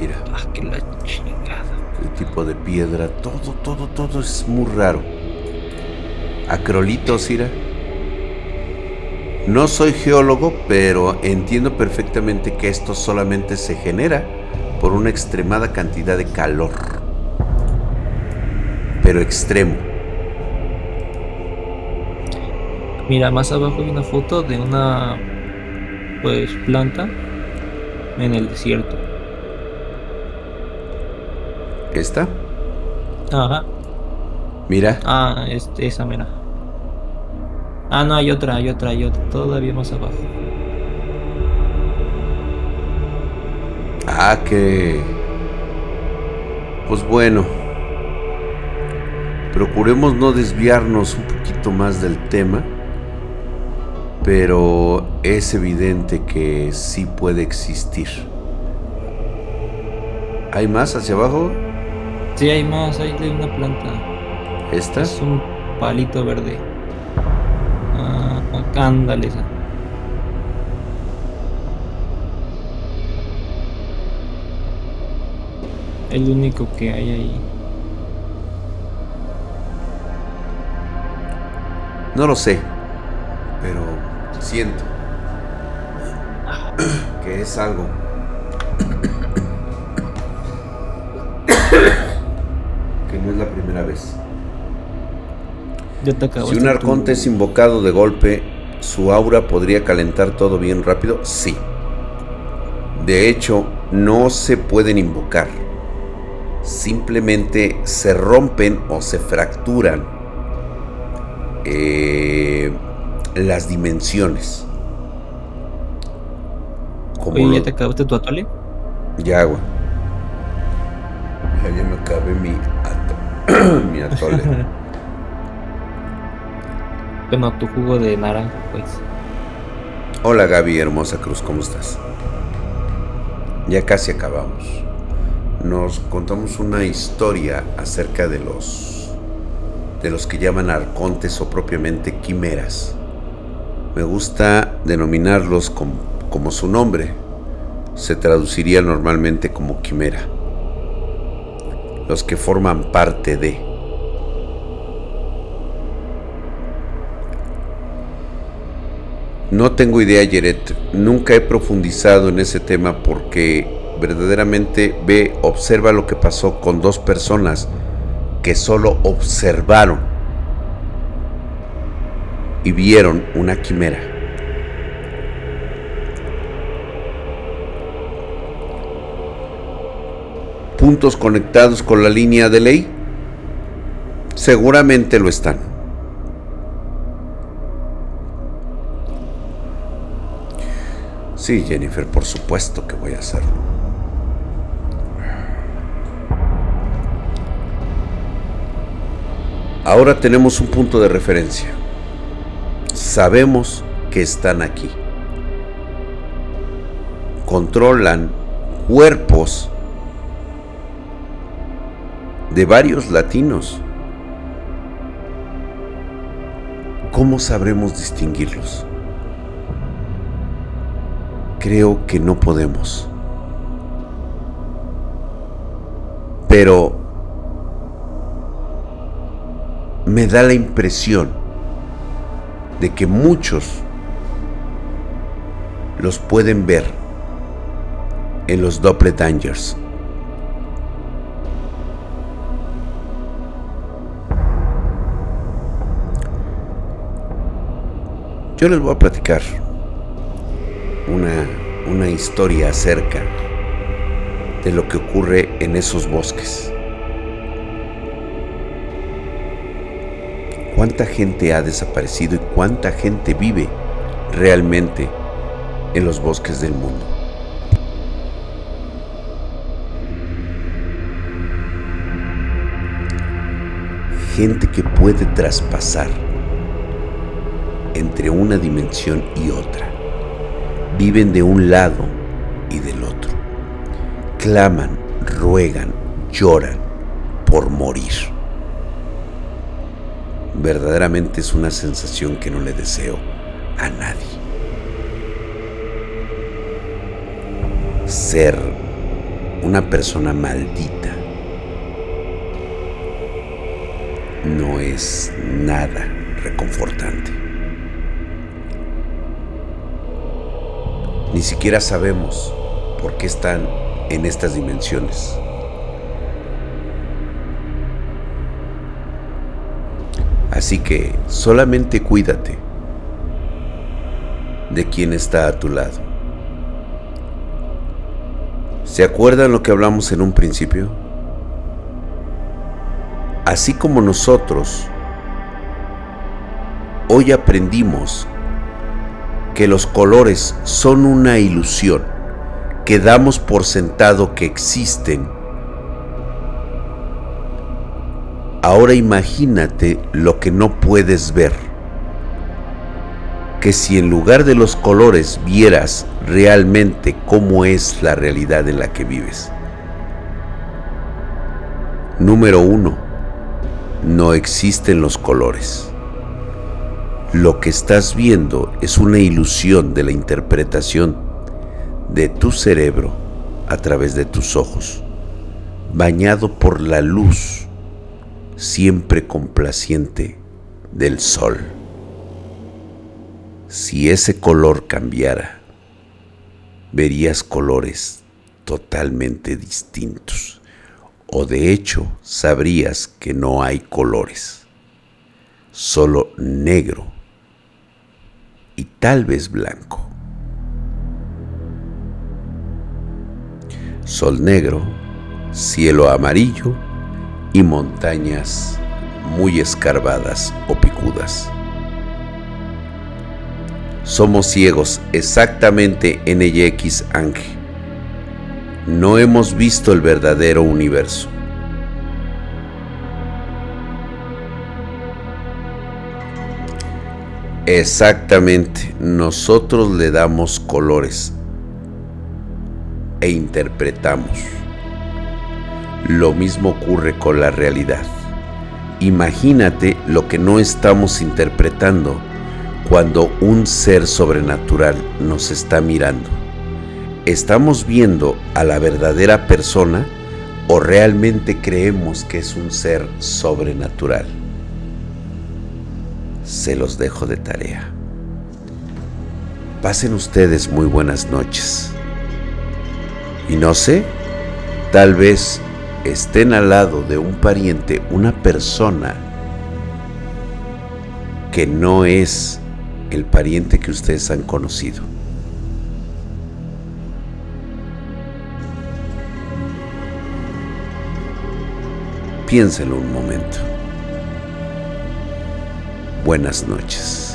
Mira. 0.01 0.15
Ah, 0.33 0.53
que 0.53 0.63
la 0.63 0.79
chingada. 1.05 1.65
el 2.03 2.11
tipo 2.15 2.45
de 2.45 2.55
piedra, 2.55 3.09
todo, 3.09 3.53
todo, 3.63 3.87
todo 3.89 4.21
es 4.21 4.47
muy 4.49 4.67
raro. 4.73 5.01
Acrolitos, 6.49 7.31
Ira. 7.31 7.49
No 9.47 9.67
soy 9.67 9.93
geólogo, 9.93 10.53
pero 10.69 11.19
entiendo 11.23 11.77
perfectamente 11.77 12.55
que 12.55 12.69
esto 12.69 12.95
solamente 12.95 13.57
se 13.57 13.75
genera 13.75 14.25
por 14.81 14.93
una 14.93 15.11
extremada 15.11 15.73
cantidad 15.73 16.17
de 16.17 16.27
calor. 16.27 16.71
Pero 19.03 19.21
extremo. 19.21 19.75
Mira, 23.09 23.31
más 23.31 23.51
abajo 23.53 23.83
hay 23.83 23.91
una 23.91 24.03
foto 24.03 24.43
de 24.43 24.61
una, 24.61 25.17
pues, 26.23 26.51
planta 26.65 27.09
en 28.19 28.35
el 28.35 28.49
desierto. 28.49 29.12
¿Esta? 31.95 32.27
Ajá. 33.33 33.65
Mira, 34.69 34.99
Ah, 35.05 35.47
este, 35.49 35.87
esa 35.87 36.05
mira. 36.07 36.27
Ah, 37.91 38.05
no, 38.05 38.15
hay 38.15 38.31
otra, 38.31 38.55
hay 38.57 38.71
otra, 38.71 38.91
hay 38.91 39.05
otra, 39.05 39.23
todavía 39.31 39.75
más 39.75 39.93
abajo. 39.93 40.15
Ah, 44.07 44.39
que... 44.45 45.03
Pues 46.89 47.07
bueno. 47.07 47.45
Procuremos 49.53 50.15
no 50.15 50.33
desviarnos 50.33 51.17
un 51.17 51.25
poquito 51.25 51.71
más 51.71 52.01
del 52.01 52.17
tema. 52.29 52.63
Pero 54.25 55.05
es 55.23 55.53
evidente 55.53 56.23
que 56.23 56.73
sí 56.73 57.05
puede 57.07 57.43
existir. 57.43 58.09
¿Hay 60.53 60.69
más 60.69 60.95
hacia 60.97 61.15
abajo? 61.15 61.51
Sí, 62.43 62.51
hay 62.51 62.65
más, 62.65 62.99
hay 62.99 63.13
de 63.13 63.31
una 63.31 63.47
planta. 63.55 63.87
¿Esta? 64.73 65.03
Es 65.03 65.21
un 65.23 65.41
palito 65.79 66.25
verde. 66.25 66.59
Ah, 67.97 68.41
ándale 68.75 69.29
esa. 69.29 69.45
El 76.11 76.29
único 76.29 76.67
que 76.77 76.93
hay 76.93 77.11
ahí. 77.13 77.41
No 82.17 82.27
lo 82.27 82.35
sé. 82.35 82.59
Pero 83.63 83.83
siento. 84.41 84.83
Que 87.23 87.43
es 87.43 87.57
algo. 87.57 87.87
No 93.25 93.31
es 93.33 93.37
la 93.39 93.51
primera 93.51 93.83
vez. 93.83 94.17
Ya 96.01 96.19
te 96.19 96.27
acabaste 96.27 96.57
Si 96.57 96.61
un 96.61 96.67
arconte 96.69 97.13
es 97.13 97.27
invocado 97.27 97.83
de 97.83 97.91
golpe, 97.91 98.43
¿su 98.81 99.13
aura 99.13 99.47
podría 99.49 99.85
calentar 99.85 100.37
todo 100.37 100.59
bien 100.59 100.83
rápido? 100.83 101.21
Sí. 101.23 101.57
De 103.07 103.29
hecho, 103.29 103.67
no 103.91 104.31
se 104.31 104.57
pueden 104.57 104.99
invocar. 104.99 105.49
Simplemente 106.63 107.81
se 107.85 108.15
rompen 108.15 108.85
o 108.89 109.01
se 109.03 109.19
fracturan 109.19 110.05
eh, 111.65 112.73
las 113.35 113.69
dimensiones. 113.69 114.69
Como 117.19 117.35
Oye, 117.35 117.47
lo- 117.47 117.59
¿ya 117.59 117.63
te 117.63 117.71
acabaste 117.71 118.05
tu 118.05 118.15
atole? 118.15 118.49
Ya, 119.17 119.45
güey. 119.45 119.61
Ya, 121.63 121.71
ya 121.71 121.85
me 121.85 121.95
acabé 121.97 122.35
mi, 122.35 122.51
mi 123.93 124.01
atole. 124.03 124.43
Bueno, 127.31 127.51
tu 127.59 127.67
jugo 127.67 127.99
de 127.99 128.15
naranja, 128.15 128.53
pues. 128.73 128.85
Hola 130.23 130.47
Gaby, 130.47 130.79
hermosa 130.79 131.17
Cruz, 131.17 131.41
¿cómo 131.41 131.63
estás? 131.63 131.99
Ya 133.69 133.87
casi 133.87 134.11
acabamos. 134.11 134.63
Nos 135.65 136.01
contamos 136.11 136.59
una 136.61 136.85
historia 136.85 137.65
acerca 137.79 138.29
de 138.29 138.39
los 138.39 139.15
de 140.03 140.11
los 140.11 140.27
que 140.27 140.37
llaman 140.37 140.69
arcontes 140.69 141.41
o 141.41 141.49
propiamente 141.49 142.17
quimeras. 142.17 142.95
Me 143.97 144.03
gusta 144.03 144.75
denominarlos 144.85 145.71
com- 145.71 145.95
como 146.29 146.51
su 146.51 146.69
nombre. 146.69 147.15
Se 147.95 148.15
traduciría 148.15 148.83
normalmente 148.83 149.53
como 149.53 149.81
quimera. 149.81 150.21
Los 152.09 152.25
que 152.25 152.37
forman 152.37 152.93
parte 152.93 153.37
de 153.37 153.73
No 159.53 159.73
tengo 159.73 160.01
idea, 160.01 160.25
Yeret. 160.25 160.75
Nunca 160.95 161.35
he 161.35 161.43
profundizado 161.43 162.31
en 162.31 162.39
ese 162.39 162.59
tema 162.59 163.03
porque 163.03 163.67
verdaderamente 164.01 164.95
ve, 165.07 165.35
observa 165.43 165.93
lo 165.93 166.07
que 166.07 166.17
pasó 166.17 166.59
con 166.59 166.81
dos 166.81 166.99
personas 166.99 167.69
que 168.43 168.55
solo 168.55 168.97
observaron 169.03 170.01
y 172.65 172.73
vieron 172.73 173.25
una 173.35 173.61
quimera. 173.61 174.12
Puntos 180.83 181.17
conectados 181.17 181.81
con 181.81 182.03
la 182.03 182.09
línea 182.09 182.49
de 182.49 182.59
ley. 182.59 182.89
Seguramente 184.35 185.21
lo 185.21 185.29
están. 185.29 185.59
Sí, 191.37 191.65
Jennifer, 191.69 192.05
por 192.09 192.25
supuesto 192.25 192.85
que 192.85 192.97
voy 192.97 193.15
a 193.15 193.21
hacerlo. 193.21 193.53
Ahora 199.85 200.19
tenemos 200.19 200.61
un 200.61 200.67
punto 200.67 200.99
de 200.99 201.07
referencia. 201.07 201.71
Sabemos 202.93 203.85
que 204.11 204.21
están 204.21 204.63
aquí. 204.63 204.91
Controlan 207.47 208.33
cuerpos 208.89 209.71
de 212.55 212.65
varios 212.67 213.11
latinos. 213.11 213.81
¿Cómo 217.11 217.39
sabremos 217.39 217.93
distinguirlos? 217.93 218.87
Creo 221.59 222.07
que 222.07 222.19
no 222.19 222.39
podemos. 222.39 223.09
Pero 226.49 226.97
me 230.05 230.27
da 230.27 230.43
la 230.43 230.53
impresión 230.53 231.31
de 232.81 232.91
que 232.91 233.07
muchos 233.07 233.81
los 235.99 236.19
pueden 236.19 236.67
ver 236.67 236.85
en 238.49 238.61
los 238.61 238.83
doppelgangers. 238.83 239.77
Yo 248.63 248.69
les 248.69 248.79
voy 248.79 248.93
a 248.93 248.99
platicar 249.01 249.43
una, 251.09 251.49
una 251.91 252.09
historia 252.09 252.69
acerca 252.69 253.21
de 254.63 254.71
lo 254.71 254.87
que 254.87 254.99
ocurre 254.99 255.49
en 255.59 255.75
esos 255.75 256.09
bosques. 256.09 256.73
¿Cuánta 260.77 261.07
gente 261.07 261.53
ha 261.53 261.61
desaparecido 261.61 262.37
y 262.37 262.41
cuánta 262.55 262.93
gente 262.93 263.35
vive 263.35 263.69
realmente 264.31 265.09
en 265.95 266.05
los 266.05 266.23
bosques 266.23 266.61
del 266.61 266.71
mundo? 266.71 267.05
Gente 274.37 274.69
que 274.69 274.85
puede 274.85 275.27
traspasar 275.35 276.32
entre 277.95 278.31
una 278.31 278.57
dimensión 278.59 279.25
y 279.37 279.51
otra. 279.51 279.89
Viven 280.99 281.33
de 281.33 281.43
un 281.43 281.71
lado 281.71 282.05
y 282.71 282.79
del 282.79 283.03
otro. 283.05 283.31
Claman, 284.39 284.99
ruegan, 285.39 285.93
lloran 286.31 286.79
por 287.47 287.71
morir. 287.71 288.13
Verdaderamente 290.55 291.41
es 291.41 291.55
una 291.55 291.71
sensación 291.71 292.37
que 292.37 292.51
no 292.51 292.61
le 292.61 292.73
deseo 292.73 293.17
a 293.79 293.89
nadie. 293.89 294.33
Ser 298.07 298.59
una 299.63 299.89
persona 299.89 300.33
maldita 300.33 301.15
no 304.45 304.81
es 304.81 305.33
nada 305.61 306.05
reconfortante. 306.43 307.42
Ni 311.33 311.41
siquiera 311.41 311.81
sabemos 311.81 312.53
por 313.01 313.17
qué 313.17 313.27
están 313.27 313.67
en 314.11 314.27
estas 314.27 314.55
dimensiones. 314.55 315.39
Así 320.51 320.79
que 320.79 321.15
solamente 321.29 322.03
cuídate 322.03 322.59
de 324.71 324.85
quien 324.85 325.15
está 325.15 325.49
a 325.49 325.59
tu 325.59 325.69
lado. 325.69 325.99
¿Se 328.85 329.03
acuerdan 329.03 329.53
lo 329.53 329.63
que 329.63 329.71
hablamos 329.71 330.13
en 330.13 330.21
un 330.21 330.33
principio? 330.33 330.91
Así 333.47 333.73
como 333.73 334.03
nosotros 334.03 334.87
hoy 337.09 337.33
aprendimos 337.33 338.27
que 339.63 339.69
los 339.69 339.87
colores 339.87 340.57
son 340.65 341.07
una 341.07 341.39
ilusión 341.39 342.03
que 342.85 342.99
damos 342.99 343.39
por 343.39 343.63
sentado 343.63 344.35
que 344.35 344.45
existen. 344.45 345.29
Ahora 348.61 348.95
imagínate 348.95 350.01
lo 350.11 350.41
que 350.41 350.51
no 350.51 350.81
puedes 350.81 351.33
ver. 351.33 351.53
Que 353.61 353.73
si 353.73 353.99
en 353.99 354.11
lugar 354.11 354.43
de 354.43 354.57
los 354.57 354.75
colores 354.75 355.39
vieras 355.47 356.07
realmente 356.27 357.15
cómo 357.25 357.65
es 357.65 358.03
la 358.03 358.17
realidad 358.17 358.69
en 358.69 358.81
la 358.81 358.93
que 358.93 359.05
vives. 359.05 359.53
Número 362.19 362.59
uno, 362.59 362.99
no 364.03 364.33
existen 364.35 365.01
los 365.01 365.17
colores. 365.17 365.92
Lo 367.33 367.61
que 367.61 367.71
estás 367.71 368.15
viendo 368.15 368.77
es 368.83 368.99
una 368.99 369.19
ilusión 369.19 369.95
de 369.95 370.03
la 370.03 370.13
interpretación 370.13 371.17
de 372.13 372.29
tu 372.29 372.53
cerebro 372.53 373.15
a 373.69 373.79
través 373.79 374.15
de 374.15 374.27
tus 374.27 374.55
ojos, 374.55 375.03
bañado 375.95 376.59
por 376.59 376.83
la 376.83 377.01
luz 377.01 377.67
siempre 378.57 379.27
complaciente 379.27 380.39
del 380.93 381.21
sol. 381.21 381.59
Si 383.67 384.11
ese 384.11 384.39
color 384.39 384.87
cambiara, 384.87 385.63
verías 386.93 387.43
colores 387.43 388.25
totalmente 388.67 389.57
distintos, 389.57 390.61
o 391.29 391.47
de 391.47 391.73
hecho 391.73 392.13
sabrías 392.21 393.07
que 393.09 393.33
no 393.33 393.63
hay 393.63 393.81
colores. 393.81 394.59
solo 395.75 396.33
negro 396.37 397.12
y 398.83 398.85
tal 398.99 399.25
vez 399.25 399.49
blanco. 399.49 400.05
Sol 404.05 404.43
negro, 404.43 404.83
cielo 405.53 406.11
amarillo 406.11 406.75
y 407.53 407.63
montañas 407.63 408.81
muy 409.39 409.61
escarbadas 409.61 410.53
o 410.67 410.75
picudas. 410.75 411.49
Somos 414.03 414.47
ciegos 414.47 415.01
exactamente 415.13 416.21
en 416.25 416.41
NYX 416.41 417.05
Ángel. 417.13 417.55
No 418.89 419.17
hemos 419.17 419.55
visto 419.57 419.93
el 419.93 420.01
verdadero 420.01 420.65
universo. 420.65 421.29
Exactamente, 427.67 428.93
nosotros 428.99 429.93
le 429.93 430.11
damos 430.11 430.59
colores 430.59 431.33
e 433.21 433.31
interpretamos. 433.31 434.37
Lo 436.09 436.35
mismo 436.35 436.71
ocurre 436.71 437.17
con 437.17 437.39
la 437.39 437.53
realidad. 437.53 438.03
Imagínate 438.99 439.97
lo 440.09 440.27
que 440.27 440.39
no 440.39 440.59
estamos 440.59 441.23
interpretando 441.23 442.21
cuando 442.89 443.31
un 443.41 443.65
ser 443.65 444.09
sobrenatural 444.09 444.97
nos 445.21 445.53
está 445.53 445.81
mirando. 445.81 446.29
¿Estamos 447.27 447.87
viendo 447.87 448.37
a 448.55 448.65
la 448.65 448.81
verdadera 448.81 449.47
persona 449.47 450.05
o 450.67 450.81
realmente 450.81 451.61
creemos 451.61 452.25
que 452.25 452.39
es 452.39 452.57
un 452.57 452.73
ser 452.73 453.07
sobrenatural? 453.21 454.42
Se 456.45 456.77
los 456.77 456.99
dejo 456.99 457.27
de 457.27 457.37
tarea. 457.37 457.91
Pasen 459.81 460.15
ustedes 460.15 460.71
muy 460.71 460.87
buenas 460.87 461.31
noches. 461.31 461.91
Y 463.49 463.57
no 463.57 463.75
sé, 463.75 464.05
tal 464.93 465.15
vez 465.15 465.61
estén 466.05 466.53
al 466.53 466.71
lado 466.71 467.03
de 467.03 467.19
un 467.19 467.35
pariente, 467.35 468.03
una 468.11 468.33
persona 468.43 469.15
que 471.53 471.67
no 471.67 472.05
es 472.05 472.61
el 473.11 473.25
pariente 473.25 473.79
que 473.79 473.91
ustedes 473.91 474.31
han 474.31 474.43
conocido. 474.43 475.03
Piénselo 482.47 482.97
un 482.97 483.13
momento. 483.13 483.72
Buenas 486.25 486.69
noches. 486.69 487.32